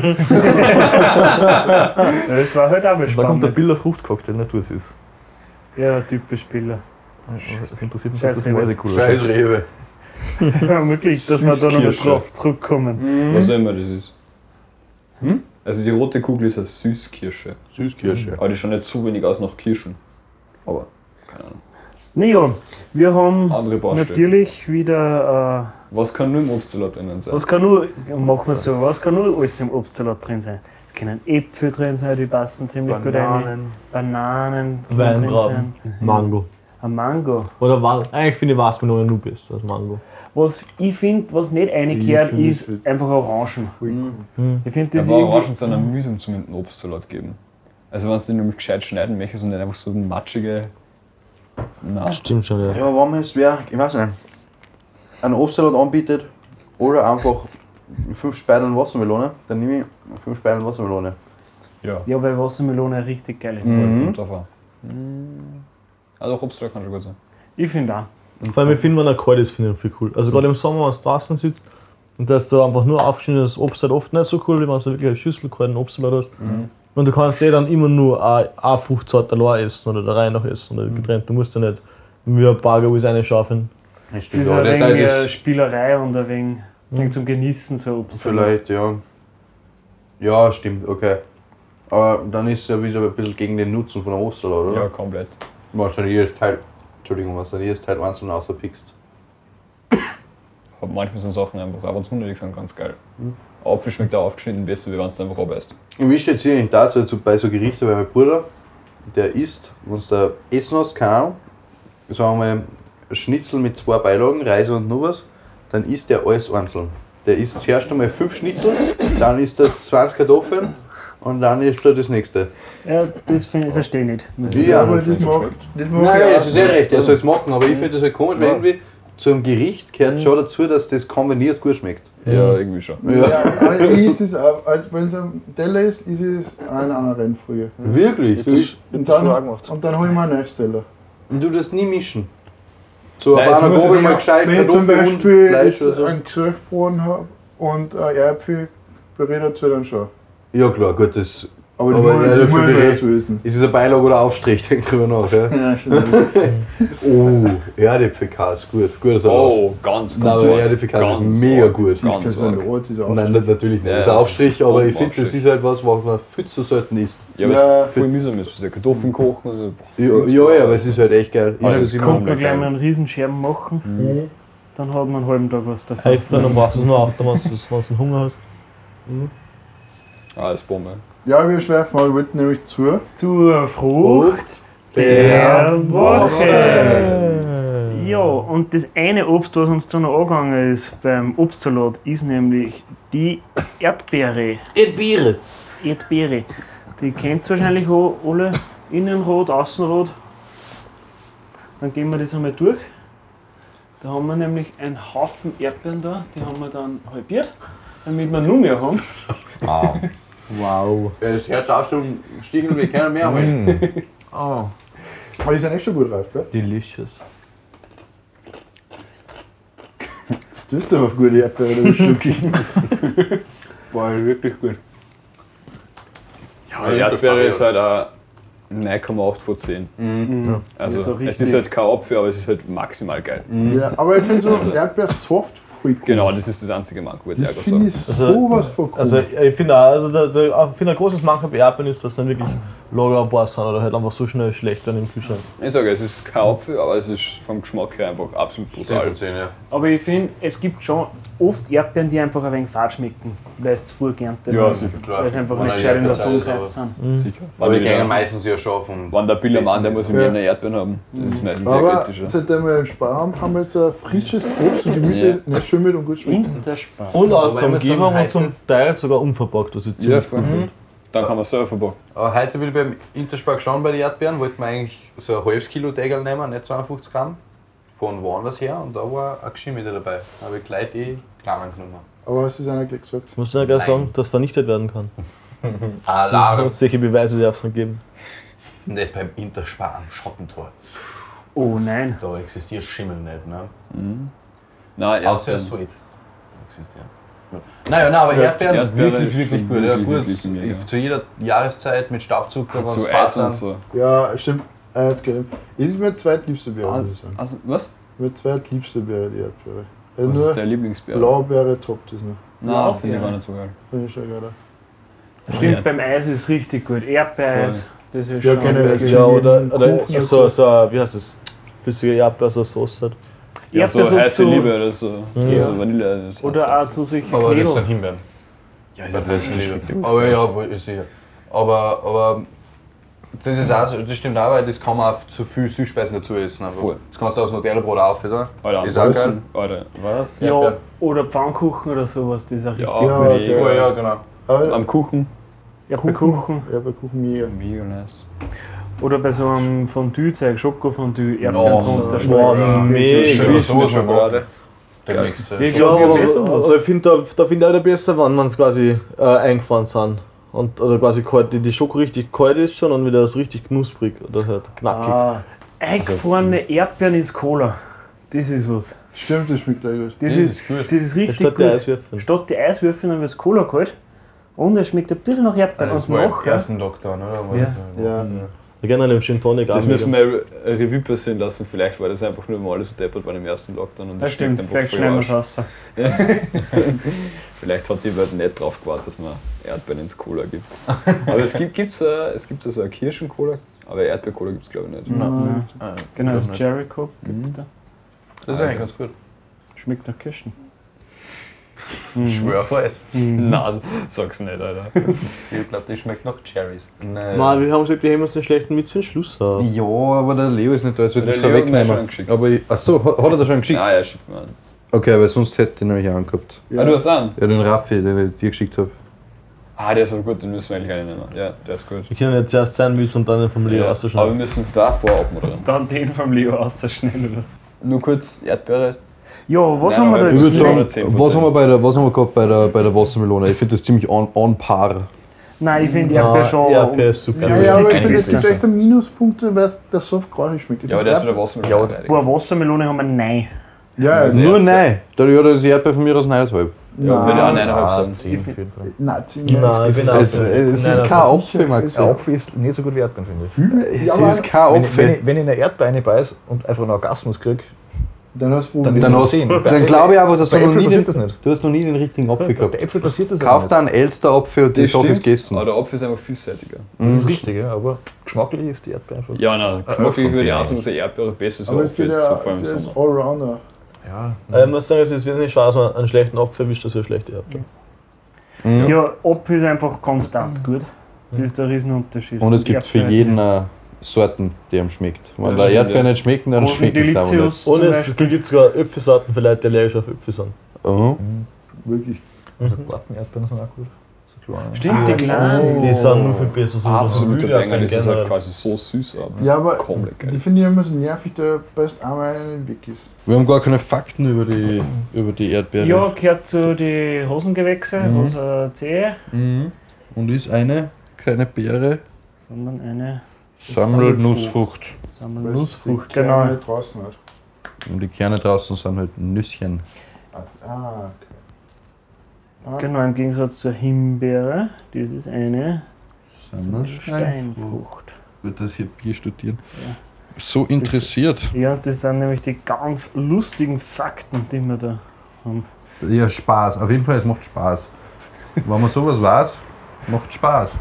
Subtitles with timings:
[2.29, 3.55] das war halt auch mal Und dann kommt der spannend.
[3.57, 4.97] Biller Fruchtcocktail, natursüß.
[5.77, 6.79] Ja, typisch Spieler.
[7.69, 8.61] Das interessiert mich, Scheiß dass das Rewe.
[8.61, 9.29] Mäusegulasch Scheiß ist.
[9.29, 9.65] Rewe.
[10.41, 13.35] Ja, wirklich, dass wir da nochmal drauf zurückkommen.
[13.35, 14.15] Was auch immer das ist.
[15.65, 17.55] Also die rote Kugel ist eine Süßkirsche.
[17.77, 18.35] Süßkirsche.
[18.37, 19.95] Aber die schaut nicht so wenig aus nach Kirschen.
[20.67, 20.87] Aber,
[21.29, 21.59] keine Ahnung.
[22.15, 22.51] Naja,
[22.93, 23.49] wir haben
[23.95, 25.73] natürlich wieder.
[25.91, 27.35] Was kann nur im Obstsalat drinnen Äh, sein?
[27.35, 30.59] was kann nur, machen wir so, was kann nur alles im Obstsalat drin sein?
[30.89, 33.67] Es können Äpfel drin sein, die passen ziemlich gut rein.
[33.93, 35.75] Bananen drin Weintrauben.
[35.85, 35.95] sein.
[36.01, 36.45] Mango.
[36.83, 37.45] Ein Mango.
[37.61, 40.01] Oder wa- eigentlich finde ich Wassermelone nur besser als Mango.
[40.35, 43.69] Was ich finde, was nicht reingehört, ist einfach Orangen.
[44.65, 45.37] Ich finde das Aber irgendwie.
[45.37, 47.37] Orangen sind ein mühsam zum in den Obstsalat geben.
[47.91, 50.69] Also wenn du den nämlich gescheit schneiden möchtest und nicht einfach so matschige...
[51.83, 52.13] Nein.
[52.15, 52.73] Stimmt schon, ja.
[52.73, 54.09] Ja, aber wenn man jetzt wer, ich weiß nicht,
[55.23, 56.25] einen Obstsalat anbietet
[56.79, 57.43] oder einfach
[58.15, 59.85] fünf Speideln Wassermelone, dann nehme ich
[60.25, 61.13] fünf Speideln Wassermelone.
[61.83, 62.01] Ja.
[62.07, 63.69] Ja, weil Wassermelone richtig geil ist.
[63.69, 64.13] Mhm.
[64.15, 65.65] Drauf an.
[66.23, 67.17] Also auch Obstsalat kann schon gut sein.
[67.57, 68.05] Ich finde auch.
[68.53, 70.13] Vor allem, ich finde, wenn er kalt ist, finde ich viel cool.
[70.15, 71.63] Also gerade im Sommer, wenn du draußen sitzt
[72.19, 74.81] Und da ist so einfach nur aufgeschnittenes Obst halt oft nicht so cool, wie man
[74.81, 76.41] so wirklich eine Schüssel keinen Obstsalat hast.
[76.41, 76.69] Mhm.
[76.95, 80.31] Und du kannst eh dann immer nur eine eine Fruchtsorte allein essen oder der Reihe
[80.31, 81.29] nach essen oder getrennt.
[81.29, 81.81] Du musst ja nicht
[82.25, 83.69] wie ein Burger alles reinschaufeln.
[84.13, 86.59] Das ist ein der wenig ist Spielerei und ein wenig,
[86.91, 88.23] ein wenig zum Genießen so Obst.
[88.23, 88.95] vielleicht, ja.
[90.21, 91.17] Ja, stimmt, okay.
[91.91, 94.83] Aber dann ist es ja wieder ein bisschen gegen den Nutzen von einem Obstsalat, oder?
[94.83, 95.29] Ja, komplett.
[95.73, 96.59] Machst dann jedes Teil,
[96.99, 98.93] Entschuldigung, was dann jedes Teil einzeln außerpickst.
[100.81, 102.95] Aber manchmal sind Sachen einfach ab und zu die sind ganz geil.
[103.65, 105.75] Apfel schmeckt auch aufgeschnitten besser, wie wenn du einfach abbeißt.
[105.99, 108.45] Und wie steht es hier dazu, also bei so Gerichten, weil mein Bruder,
[109.15, 111.37] der isst, wenn du da Essen hast, keine Ahnung,
[112.09, 112.63] sagen wir mal
[113.13, 115.23] Schnitzel mit zwei Beilagen, Reis und noch was,
[115.71, 116.89] dann isst der alles einzeln.
[117.25, 118.75] Der isst zuerst einmal fünf Schnitzel,
[119.21, 120.75] dann isst er 20 Kartoffeln
[121.25, 122.49] und dann isst er das nächste.
[122.85, 124.29] Ja, das ich verstehe ich nicht.
[124.37, 125.43] muss ich Wie Ja, aber das macht,
[125.75, 127.91] das macht Nein, ja das ist eh recht, er soll es machen, aber ich finde
[127.91, 128.81] das halt komisch, weil irgendwie
[129.17, 132.03] zum Gericht gehört schon dazu, dass das kombiniert gut schmeckt.
[132.25, 132.97] Ja, irgendwie schon.
[133.09, 137.19] Ja, aber ich ist es auch, wenn es am Teller ist, ist es eine andere
[137.19, 137.71] Reihenfolge.
[137.79, 138.45] Wirklich?
[138.45, 139.69] Du, Und dann, gemacht.
[139.71, 140.85] und dann hole ich mir einen neuen Teller.
[141.31, 142.29] du das nie mischen.
[143.19, 144.87] So Nein, auf es einer muss Gabel es mal ja- gescheit Wenn ich zum und
[144.87, 146.05] Beispiel Fleisch jetzt oder so.
[146.05, 147.25] einen Gesäuftbraten habe
[147.59, 150.07] und ein Erdbeerpüree dazu, dann schon.
[150.53, 153.41] Ja klar, gut, das Aber, Aber ja, die dafür muss ich berät- das wissen.
[153.43, 155.33] ist es ein Beilage oder Aufstrich, denk drüber nach.
[155.33, 155.49] Ja.
[155.49, 156.05] Ja, stimmt.
[157.05, 159.01] Oh, Erdäpfelkas, ist gut.
[159.01, 159.37] Guter Salat.
[159.41, 160.61] Oh, ganz, Nein, ganz aber arg.
[160.61, 161.97] Erdäpfelkas Ganz ist mega gut.
[162.03, 162.99] Das Ganz rot ist.
[162.99, 163.87] Nein, natürlich nicht.
[163.87, 166.05] Ja, das ist ein das Aufstrich, ist aber ich finde, das ist halt was, was
[166.05, 167.21] man viel zu selten isst.
[167.37, 167.81] Ja, aber Ja.
[167.83, 168.57] es ist voll mühsam ist.
[168.57, 169.51] So Kartoffeln kochen.
[169.51, 171.57] Also, Ja, ja, ja, aber es ist halt echt geil.
[171.63, 174.29] Also das kommt- man gleich mal einen Riesenscherben machen,
[174.77, 176.13] dann hat man einen halben Tag was davon.
[176.13, 177.33] Echt, dann brauchst du es nur auf, wenn du
[177.71, 178.37] wenn du Hunger hast.
[180.37, 180.97] Alles Bombe.
[181.25, 183.01] Ja, wir schweifen mal, wollten nämlich zu.
[183.15, 184.57] Zur Frucht
[184.97, 187.33] der Woche.
[188.05, 192.83] Ja, und das eine Obst, was uns da noch angegangen ist beim Obstsalat, ist nämlich
[193.13, 193.41] die
[193.79, 194.59] Erdbeere.
[194.75, 195.37] Erdbeere.
[195.85, 196.45] Erdbeere.
[197.01, 198.53] Die kennt wahrscheinlich auch alle.
[198.91, 200.11] Innenrot, Außenrot.
[201.81, 202.79] Dann gehen wir das einmal durch.
[204.03, 206.25] Da haben wir nämlich einen Haufen Erdbeeren da.
[206.35, 207.55] Die haben wir dann halbiert,
[208.05, 209.01] damit wir nur mehr haben.
[209.61, 210.01] Wow.
[210.61, 210.87] Ja,
[211.21, 213.31] das Herz aufstellen, Stichel, wir kennen mehr.
[213.31, 213.79] Mm.
[214.35, 214.65] Oh.
[215.39, 216.47] Aber die sind echt schon gut reif, gell?
[216.51, 217.21] Delicious.
[220.71, 222.35] Du bist aber auf gute Erdbeere, das Stücki.
[223.93, 224.77] War wirklich gut.
[226.71, 228.07] Ja, Erdbeere ist halt auch
[228.73, 229.89] 9,8 von 10.
[229.99, 230.63] Mhm.
[230.79, 231.49] Also, So es richtig.
[231.49, 233.45] ist halt kein Apfel, aber es ist halt maximal geil.
[233.77, 236.07] Ja, aber ich finde so Erdbeersoft voll cool.
[236.07, 237.89] Genau, das ist das einzige Manko, würde ich finde sagen.
[237.89, 239.01] ich Also, sowas von cool.
[239.01, 242.03] Also ich finde auch, also der, der, ich finde ein großes Manko bei Erdbeeren ist,
[242.05, 242.49] dass dann wirklich
[242.95, 245.41] lagerbar sind oder halt einfach so schnell schlecht werden im Kühlschrank.
[245.61, 248.83] Ich sage, es ist kein Apfel, aber es ist vom Geschmack her einfach absolut 10
[248.85, 249.07] brutal.
[249.07, 249.49] von 10, ja.
[249.71, 251.07] Aber ich finde, es gibt schon
[251.39, 254.71] oft Erdbeeren, die einfach ein wenig fad schmecken, weil es zu früh geerntet Ja,
[255.03, 255.23] klar.
[255.25, 257.19] Weil sie einfach Wenn nicht gescheit in der Sonne aber- sind.
[257.19, 257.37] Sicher.
[257.59, 259.13] Aber die Wenn gehen der- meistens ja schon vom.
[259.13, 260.27] Wenn der Billermann, der muss Ja.
[260.27, 261.01] Eine Erdbeeren haben.
[261.13, 262.31] Das ist meistens sehr aber kritischer.
[262.31, 265.37] seitdem wir einen Spar haben, haben wir jetzt ein frisches Obst und Gemüse, Ja.
[265.47, 266.47] nicht schön mit und gut schmeckt.
[266.47, 267.15] Und.
[267.15, 270.69] Und aus der Umgebung und zum Teil sogar unverpackt, was ich Ja, ziemlich voll.
[271.13, 271.95] Dann kann man selber verpacken.
[272.15, 275.45] Aber heute will ich beim Interspar schauen bei den Erdbeeren, wollten wir eigentlich so ein
[275.45, 277.37] halbes Kilo Tegel nehmen, nicht 52 Gramm.
[277.99, 280.21] Von woanders her und da war ein Geschimmel dabei.
[280.41, 282.01] Da habe ich gleich die kleinen genommen.
[282.27, 283.31] Aber was ist einer gleich gesagt?
[283.31, 285.11] Ich muss ja gleich sagen, dass vernichtet werden kann.
[286.07, 286.69] Alarm!
[286.71, 288.01] Solche Beweise darf es nicht geben.
[288.87, 290.73] Nicht beim Interspar am Schottentor.
[291.55, 292.19] Oh nein.
[292.21, 293.69] Da existiert Schimmel nicht, ne?
[294.97, 295.91] Nein, Außer Sweet.
[296.67, 297.05] Existiert.
[297.53, 297.59] Ja.
[297.91, 299.83] Naja, nein, aber Erdbeeren Erdbeere wirklich, ist wirklich gut.
[299.85, 303.51] Ja, gut zu jeder Jahreszeit mit Staubzucker, Zu was Eis und Fasern.
[303.53, 303.77] so.
[303.93, 304.63] Ja, stimmt.
[304.95, 305.47] Eiscreme.
[305.79, 307.35] Ist mir zweitliebste Beere, muss ich sagen.
[307.37, 307.93] Also, was?
[308.19, 309.85] Mir zweitliebste Beere, die Erdbeere.
[310.19, 311.17] Ja, Was ist der Lieblingsbär?
[311.17, 312.37] Blaubeere toppt das noch.
[312.61, 313.69] Nein, finde ich gar nicht so geil.
[313.91, 314.43] Finde ich schon geil.
[315.51, 315.81] Stimmt, Ja.
[315.81, 317.03] beim Eis ist es richtig gut.
[317.05, 320.49] Erdbeereis, das ist Ja, schon Ja, oder, oder so, so.
[320.51, 321.39] so, wie heißt das?
[321.83, 323.13] Flüssige Erdbeer, so Sauce hat.
[323.73, 325.25] Ja, so heiße Liebe oder so.
[325.35, 325.63] Ja.
[325.63, 326.27] So Vanille.
[326.29, 327.73] das Oder auch zu solchen Aber das Knödel.
[327.73, 328.17] sind Himbeeren.
[328.97, 329.21] Ja, ist ja.
[330.03, 331.05] Aber ja, wohl, ist sicher.
[331.51, 332.43] Aber, aber
[333.43, 336.17] das ist auch so, das stimmt auch, weil das kann man auch zu viel Süßspeisen
[336.17, 336.67] dazu essen.
[336.67, 336.81] Einfach.
[336.81, 336.97] Voll.
[337.11, 338.47] Das kannst du aus Nutella-Brot aufessen.
[338.63, 339.39] Alter, Ist auch geil.
[339.55, 340.29] Alter, was?
[340.41, 340.77] Ja, Erdbeeren.
[341.01, 343.27] oder Pfannkuchen oder sowas, das ist auch richtig Ja, gut.
[343.29, 343.59] okay.
[343.59, 344.17] Voll, ja, genau.
[344.49, 345.27] Aber Am Kuchen.
[345.89, 346.63] Erdbeerkuchen.
[346.71, 347.47] Erdbeerkuchen mega.
[347.47, 348.25] Mega nice.
[349.03, 352.21] Oder bei so einem Fondue-Zeug, Schokofondue, Erdbeeren Oh, drunter ja.
[352.21, 352.67] schmelzen.
[352.67, 353.19] Boah, Das mega.
[353.19, 353.63] ist Schön.
[353.89, 354.43] schon- gerade.
[355.09, 355.25] Ja.
[355.25, 355.57] Ich So.
[355.57, 358.57] glaub, wir aber, haben ich finde, da, da finde ich auch besser, wenn man es
[358.57, 360.19] quasi äh, eingefahren sind.
[360.53, 363.65] Und, oder quasi kalt, die, die Schoko richtig kalt ist schon und wieder so richtig
[363.65, 365.09] knusprig oder halt knackig.
[365.13, 365.43] Ah,
[365.81, 367.75] Eingefrorene Erdbeeren ins Cola.
[368.33, 368.95] Das ist was.
[369.15, 370.15] Stimmt, das schmeckt auch gut.
[370.21, 370.85] Das, Das ist, gut.
[370.87, 371.75] das ist richtig Statt die gut.
[371.75, 372.19] Eiswürfel.
[372.21, 373.95] Statt die Eiswürfel, dann wird es Cola kalt.
[374.55, 375.95] Und es schmeckt ein bisschen nach Erdbeeren.
[375.97, 377.57] Das und nachher, ersten Lockdown, oder?
[377.59, 377.65] Ja.
[377.65, 378.27] das, Ja.
[378.83, 380.19] Generell im Gin Tonic Das müssen wir
[380.65, 381.65] eine Revue passieren lassen.
[381.65, 384.11] Vielleicht war das einfach nur, weil alle so deppert waren im ersten Lockdown.
[384.11, 385.61] Und das schmeckt stimmt, vielleicht schneiden wir es raus.
[387.61, 390.65] Vielleicht hat die Welt nicht drauf gewartet, dass man Erdbeeren ins Cola gibt.
[391.27, 394.89] Aber es gibt, gibt's, äh, es gibt also eine Kirschen-Cola, aber Erdbeer-Cola gibt es glaube
[394.89, 395.17] ich nicht.
[395.17, 395.65] Nein.
[395.79, 397.57] Ah, Genau, das Coke gibt es Mhm.
[397.57, 397.67] da.
[398.47, 399.11] Das ist eigentlich ganz gut.
[399.77, 400.53] Schmeckt nach Kirschen.
[402.27, 403.07] Ich schwöre auf alles.
[403.13, 403.51] Mhm.
[403.51, 404.87] Nein, sag's nicht, Alter.
[405.51, 406.89] Ich glaube, die schmeckt nach Cherries.
[407.03, 407.39] Nein.
[407.39, 409.73] Mann, wir haben gesagt, wir heben uns den schlechten Witz für den Schluss haben.
[409.73, 411.87] Ja, aber der Leo ist nicht da, wird Der das Leo hat vorwegnehmen.
[411.97, 412.31] schon geschickt.
[412.31, 413.79] Aber ich, achso, hat, hat er das schon geschickt?
[413.79, 414.49] Ja, ja, schickt mir an.
[414.95, 416.61] Okay, weil sonst hätte ich ihn nämlich angehabt.
[416.77, 417.31] Ah, du hast an?
[417.41, 418.91] Ja, den Raffi, den ich dir geschickt habe.
[419.75, 421.23] Ah, der ist aber gut, den müssen wir eigentlich alle nehmen.
[421.35, 422.09] Ja, der ist gut.
[422.09, 424.65] Wir können jetzt zuerst sein Witz und dann den vom Leo Ja, aber wir müssen
[424.75, 425.61] davor abmoderieren.
[425.65, 427.57] Dann den vom Leo auszuschneiden oder was?
[427.83, 428.97] Nur kurz, Erdbeere.
[429.49, 430.43] Ja, was Nein, haben wir da jetzt?
[430.43, 431.19] würde sagen, 10%.
[431.19, 433.51] was haben wir, bei der, was haben wir gehabt bei der, bei der Wassermelone?
[433.51, 435.09] Ich finde das ziemlich on, on par.
[435.61, 436.73] Nein, ich finde Erdbeer schon.
[436.73, 437.49] Erdbeer ist super.
[437.49, 440.51] Ja, ja, aber ich finde, das ist echt ein Minuspunkt, weil es- der Soft gar
[440.51, 440.83] nicht schmeckt.
[440.85, 441.93] Ich Ja, aber der ist bei der Wassermelone.
[441.93, 443.49] Ja, Ja, Boah, Wassermelone haben wir nein.
[443.97, 445.01] Ja, also, Sehr Nur nein.
[445.17, 446.31] Da ja, das Erdbeer von mir aus 9,5.
[446.33, 446.69] ja, würde
[447.07, 448.15] ich auch nein, eineinhalb sagen.
[448.15, 448.87] 10 Ich auf find- jeden Fall.
[448.99, 450.15] nein, ziemlich Nein, ich bin auch.
[450.21, 451.19] Es, es Nein, ist nein, kein.
[451.19, 451.99] Apfel, Max.
[451.99, 454.01] Ein Apfel ist nicht so gut wie Erdbeeren, finde ich.
[454.11, 455.19] Es Ja, ist kein Wenn, ich- wenn, Apfel.
[455.21, 457.63] ich, wenn ich eine Erdbeere reinbeiß und einfach einen Orgasmus kriege,
[458.35, 459.49] Dann hast du dann Dann hast- 10.
[459.65, 461.39] Dann glaube ich einfach, dass du bei noch, nie den, das nicht.
[461.45, 462.83] du hast noch nie den richtigen Apfel Bei gehabt.
[462.83, 465.55] Äpfeln passiert das Kauf da einen Elster-Apfel und die Sache ist gegessen.
[465.57, 466.79] Aber der Apfel ist einfach vielseitiger.
[466.99, 467.11] nicht.
[467.13, 469.35] Das ist richtig, ja, aber geschmacklich ist die Erdbeere einfach.
[469.39, 472.11] Ja, nein, geschmacklich würde ich auch sagen, dass eine Erdbeere besser ist, Aber es Apfel
[472.11, 473.07] vor allem im der ist Sommer.
[473.07, 473.61] Allrounder.
[474.09, 476.85] Ja, Äh, Ich muss sagen, es ist wesentlich schwer, dass man einen schlechten Apfel erwischt,
[476.87, 477.61] als eine schlechte Erdbeer.
[478.65, 478.89] Mhm.
[478.89, 480.81] Ja, Apfel ist einfach konstant gut.
[481.33, 482.41] Das ist der Riesenunterschied.
[482.41, 483.61] Und es gibt für Erdbeere- jeden äh,
[484.03, 485.33] Sorten, die ihm schmeckt.
[485.37, 486.03] Wenn Ja, der Erdbeer ja.
[486.03, 487.17] nicht schmeckt, dann schmeckt es nicht.
[487.33, 490.49] Delicious Und es gibt sogar Äpfelsorten für Leute, die allergisch auf Äpfel sind.
[490.85, 491.47] Mhm.
[491.85, 492.19] Wirklich.
[492.61, 493.87] also Gartenerdbeeren sind auch gut.
[494.73, 495.81] Stimmt, die kleinen.
[495.81, 496.79] Die sind nur viel besser.
[496.81, 499.79] So Absoluter so Banger, das ist halt quasi so süß, aber Ja, aber
[500.31, 503.03] die finde ich immer so nervig, da passt einmal einen weg ist.
[503.25, 505.87] Wir haben gar keine Fakten über die, über die Erdbeere.
[505.87, 508.17] Ja, gehört zu den Hosengewächse, Mhm.
[508.21, 509.71] rosa Zehe, Mhm.
[510.17, 512.01] Und ist eine keine Beere,
[512.37, 513.23] sondern eine
[513.69, 514.95] Sammelnussfrucht.
[515.09, 516.11] Sammelnussfrucht.
[516.11, 516.43] Die Genau.
[516.43, 517.13] Kerne draußen hat.
[517.91, 519.81] Und die Kerne draußen sind halt Nüsschen.
[520.33, 520.41] Ah,
[521.05, 521.11] okay.
[522.65, 524.71] Ah, Genau, im Gegensatz zur Himbeere.
[524.93, 525.83] Das ist eine
[526.85, 528.13] Steinfrucht.
[528.43, 529.59] Wird das hier Bier studieren?
[529.75, 529.95] Ja.
[530.39, 531.53] So interessiert.
[531.53, 534.99] Ja, das sind nämlich die ganz lustigen Fakten, die wir da
[535.45, 535.65] haben.
[536.09, 536.79] Ja, Spaß.
[536.79, 537.89] Auf jeden Fall, es macht Spaß.
[538.55, 539.59] Wenn man sowas weiß,
[540.09, 540.75] macht Spaß.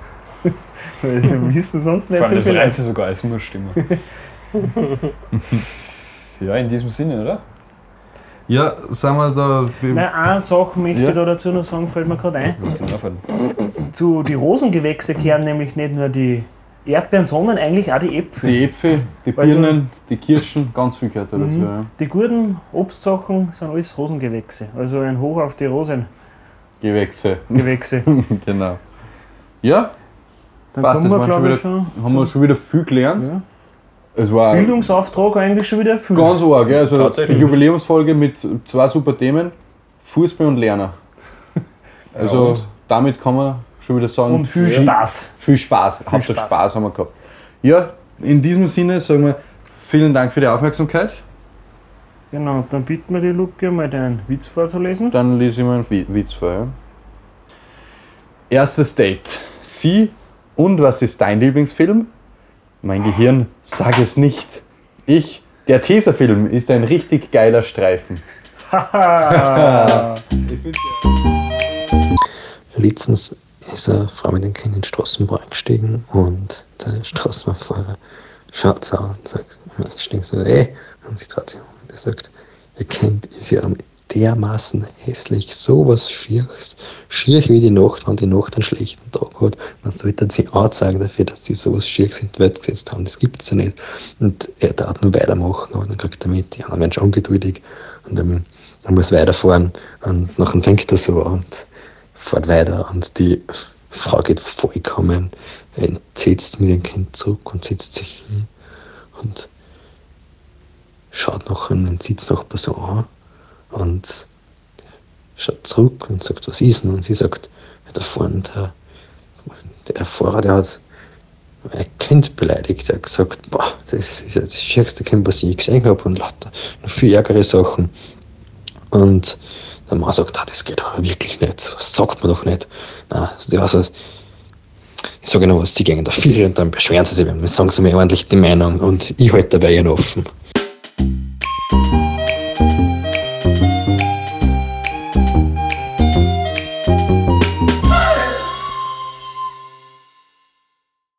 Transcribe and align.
Weil 1.01 1.21
sie 1.21 1.55
wissen 1.55 1.79
sonst 1.81 2.07
Vor 2.07 2.15
nicht 2.17 2.23
allem 2.23 2.29
so 2.29 2.35
das 2.37 2.47
viel. 2.47 2.57
reimt 2.57 2.73
sich 2.75 2.85
sogar, 2.85 3.09
es 3.09 3.23
muss 3.23 3.41
stimmen. 3.43 3.69
ja, 6.39 6.55
in 6.55 6.69
diesem 6.69 6.89
Sinne, 6.89 7.21
oder? 7.21 7.39
Ja, 8.47 8.73
sind 8.89 9.15
wir 9.17 9.29
da. 9.29 9.69
Nein, 9.81 9.97
eine 10.13 10.41
Sache 10.41 10.79
möchte 10.79 11.03
Ja. 11.03 11.09
ich 11.09 11.15
da 11.15 11.23
dazu 11.25 11.51
noch 11.51 11.63
sagen, 11.63 11.87
fällt 11.87 12.07
mir 12.07 12.17
gerade 12.17 12.39
ein. 12.39 12.55
Zu 13.91 14.23
die 14.23 14.33
Rosengewächse 14.33 15.13
kehren 15.13 15.43
nämlich 15.43 15.75
nicht 15.75 15.93
nur 15.95 16.09
die 16.09 16.43
Erdbeeren, 16.85 17.25
sondern 17.25 17.57
eigentlich 17.59 17.93
auch 17.93 17.99
die 17.99 18.17
Äpfel. 18.17 18.49
Die 18.51 18.63
Äpfel, 18.65 19.01
die 19.25 19.37
Also- 19.37 19.59
Birnen, 19.59 19.89
die 20.09 20.17
Kirschen, 20.17 20.71
ganz 20.73 20.97
viel 20.97 21.09
gehört 21.09 21.31
da 21.31 21.37
dazu. 21.37 21.51
Mhm. 21.55 21.63
Ja. 21.63 21.85
Die 21.99 22.07
guten 22.07 22.57
Obstsachen 22.73 23.51
sind 23.51 23.69
alles 23.69 23.95
Rosengewächse. 23.97 24.67
Also 24.75 24.99
ein 24.99 25.19
Hoch 25.19 25.39
auf 25.39 25.53
die 25.55 25.65
Rosengewächse. 25.67 27.37
Gewächse, 27.49 28.03
genau. 28.45 28.79
Ja, 29.61 29.91
Dann 30.73 30.83
Passt, 30.83 30.95
kommen 31.01 31.09
wir, 31.09 31.25
glaube 31.25 31.49
ich, 31.49 31.59
schon. 31.59 31.85
haben 32.03 32.15
wir 32.15 32.25
schon 32.25 32.41
wieder 32.41 32.55
viel 32.55 32.83
gelernt. 32.83 33.23
Ja. 33.25 33.41
Es 34.15 34.31
war 34.31 34.53
Bildungsauftrag 34.53 35.37
eigentlich 35.37 35.67
schon 35.67 35.79
wieder 35.79 35.91
erfüllt. 35.93 36.19
ganz 36.19 36.41
arg. 36.41 36.69
Ja. 36.69 36.79
Also 36.79 37.09
die 37.09 37.33
Jubiläumsfolge 37.33 38.13
mit 38.13 38.37
zwei 38.65 38.87
super 38.89 39.17
Themen: 39.17 39.51
Fußball 40.05 40.47
und 40.47 40.57
Lerner. 40.57 40.93
Also 42.13 42.49
und? 42.49 42.65
damit 42.89 43.21
kann 43.21 43.35
man 43.35 43.55
schon 43.79 43.97
wieder 43.97 44.09
sagen: 44.09 44.33
Und 44.35 44.45
viel 44.45 44.67
ja, 44.69 44.81
Spaß. 44.81 45.29
Viel 45.39 45.57
Spaß. 45.57 45.97
Viel 45.99 46.11
Hauptsache 46.11 46.33
Spaß. 46.35 46.51
Spaß. 46.53 46.75
haben 46.75 46.83
wir 46.83 46.89
gehabt. 46.91 47.13
Ja, 47.63 47.89
in 48.19 48.41
diesem 48.41 48.67
Sinne 48.67 48.99
sagen 49.01 49.25
wir 49.25 49.35
vielen 49.89 50.13
Dank 50.13 50.31
für 50.33 50.41
die 50.41 50.47
Aufmerksamkeit. 50.47 51.13
Genau, 52.31 52.63
dann 52.69 52.83
bitten 52.83 53.13
wir 53.13 53.21
die 53.21 53.27
Luke 53.29 53.69
mal 53.71 53.89
deinen 53.89 54.21
Witz 54.27 54.47
vorzulesen. 54.47 55.11
Dann 55.11 55.37
lese 55.37 55.61
ich 55.61 55.67
mal 55.67 55.75
einen 55.75 55.89
Wi- 55.89 56.05
Witz 56.09 56.33
vor. 56.33 56.49
Ja. 56.51 56.67
Erstes 58.49 58.93
Date. 58.95 59.39
Sie 59.61 60.09
und 60.61 60.79
was 60.79 61.01
ist 61.01 61.19
dein 61.21 61.39
Lieblingsfilm? 61.39 62.05
Mein 62.83 63.03
Gehirn, 63.03 63.47
sag 63.63 63.97
es 63.97 64.15
nicht. 64.15 64.61
Ich, 65.07 65.41
der 65.67 65.81
Tesafilm 65.81 66.47
ist 66.51 66.69
ein 66.69 66.83
richtig 66.83 67.31
geiler 67.31 67.63
Streifen. 67.63 68.19
Letztens 72.75 73.35
ist 73.59 73.89
eine 73.89 74.07
Frau 74.07 74.31
mit 74.31 74.43
dem 74.43 74.53
Kind 74.53 74.67
in 74.67 74.81
den 74.81 74.83
Straßenbahn 74.83 75.41
eingestiegen 75.41 76.05
und 76.13 76.67
der 76.85 77.03
Straßenbahnfahrer 77.03 77.95
schaut 78.53 78.85
sie 78.85 78.97
an 78.97 79.15
und 79.17 79.27
sagt, 79.27 79.57
eingestiegen 79.77 80.23
so, 80.23 80.41
ey, 80.41 80.75
und 81.09 81.17
sie 81.17 81.27
dreht 81.27 81.49
sich 81.49 81.59
um 81.59 81.65
und 81.81 81.89
er 81.89 81.97
sagt, 81.97 82.29
ihr 82.77 82.85
Kind 82.85 83.25
ist 83.25 83.49
ja 83.49 83.63
dermaßen 84.13 84.85
hässlich, 84.97 85.53
sowas 85.53 86.11
Schieres, 86.11 86.75
schier 87.09 87.43
wie 87.49 87.59
die 87.59 87.71
Nacht, 87.71 88.07
wenn 88.07 88.15
die 88.15 88.27
Nacht 88.27 88.55
einen 88.55 88.63
schlechten 88.63 89.11
Tag 89.11 89.39
hat, 89.41 89.57
dann 89.83 89.91
sollte 89.91 90.27
sie 90.29 90.47
anzeigen 90.51 90.99
dafür, 90.99 91.25
dass 91.25 91.45
sie 91.45 91.55
sowas 91.55 91.87
Schieres 91.87 92.19
in 92.19 92.29
die 92.31 92.39
Welt 92.39 92.59
gesetzt 92.59 92.91
haben, 92.91 93.05
das 93.05 93.19
gibt's 93.19 93.49
ja 93.49 93.57
nicht. 93.57 93.81
Und 94.19 94.49
er 94.59 94.73
darf 94.73 95.01
nur 95.01 95.13
weitermachen, 95.13 95.73
aber 95.73 95.85
dann 95.85 95.97
kriegt 95.97 96.23
er 96.25 96.31
mit, 96.31 96.55
die 96.55 96.63
anderen 96.63 96.81
werden 96.81 96.93
schon 96.93 97.03
ungeduldig. 97.05 97.61
Und 98.07 98.19
ähm, 98.19 98.43
er 98.83 98.91
muss 98.91 99.11
weiterfahren 99.11 99.71
und 100.03 100.37
nachher 100.39 100.61
fängt 100.61 100.91
er 100.91 100.97
so 100.97 101.23
und 101.23 101.67
fährt 102.13 102.47
weiter 102.47 102.89
und 102.91 103.17
die 103.19 103.41
Frau 103.89 104.21
geht 104.21 104.39
vollkommen 104.39 105.29
entsetzt 105.75 106.59
mit 106.59 106.69
ihrem 106.69 106.83
Kind 106.83 107.15
zurück 107.15 107.53
und 107.53 107.63
setzt 107.63 107.93
sich 107.93 108.23
hin 108.27 108.47
und 109.21 109.49
schaut 111.11 111.47
nachher 111.49 111.75
und 111.75 112.01
sieht 112.01 112.21
es 112.21 112.29
noch 112.29 112.45
so 112.55 112.75
an 112.75 113.05
und 113.71 114.27
schaut 115.35 115.65
zurück 115.65 116.09
und 116.09 116.23
sagt, 116.23 116.47
was 116.47 116.61
ist 116.61 116.83
denn? 116.83 116.93
Und 116.93 117.03
sie 117.03 117.15
sagt, 117.15 117.49
da 117.93 118.01
vorne, 118.01 118.41
der, 118.55 118.73
der 119.93 120.05
Fahrer, 120.05 120.41
der 120.41 120.55
hat 120.55 120.79
ein 121.73 121.85
Kind 121.99 122.35
beleidigt. 122.35 122.89
Er 122.89 122.95
hat 122.95 123.03
gesagt, 123.03 123.49
boah, 123.49 123.73
das 123.89 124.21
ist 124.21 124.35
das 124.35 124.61
schärfste 124.61 125.03
Kind, 125.03 125.27
was 125.27 125.43
ich 125.43 125.57
gesehen 125.57 125.85
habe 125.85 126.03
und 126.03 126.17
lauter 126.19 126.51
noch 126.81 126.89
viel 126.89 127.13
ärgere 127.13 127.43
Sachen. 127.43 127.89
Und 128.91 129.37
der 129.89 129.97
Mann 129.97 130.11
sagt, 130.11 130.37
ah, 130.39 130.45
das 130.45 130.63
geht 130.63 130.81
aber 130.81 131.03
wirklich 131.03 131.39
nicht, 131.41 131.75
das 131.75 131.93
sagt 131.93 132.23
man 132.23 132.31
doch 132.31 132.45
nicht. 132.45 132.67
Ja, 133.11 133.29
also, 133.61 133.81
ich 135.21 135.29
sage 135.29 135.45
ihnen 135.45 135.57
was, 135.57 135.75
sie 135.75 135.83
gehen 135.83 136.03
da 136.03 136.11
viel 136.11 136.45
und 136.45 136.57
dann 136.57 136.71
beschweren 136.71 137.05
sie 137.05 137.15
sich, 137.15 137.25
dann 137.25 137.45
sagen 137.47 137.69
sie 137.69 137.81
mir 137.81 137.95
ordentlich 137.95 138.27
die 138.27 138.37
Meinung 138.37 138.79
und 138.79 139.19
ich 139.19 139.31
halte 139.31 139.59
dabei 139.59 139.73
ihren 139.73 139.87
offen. 139.87 140.25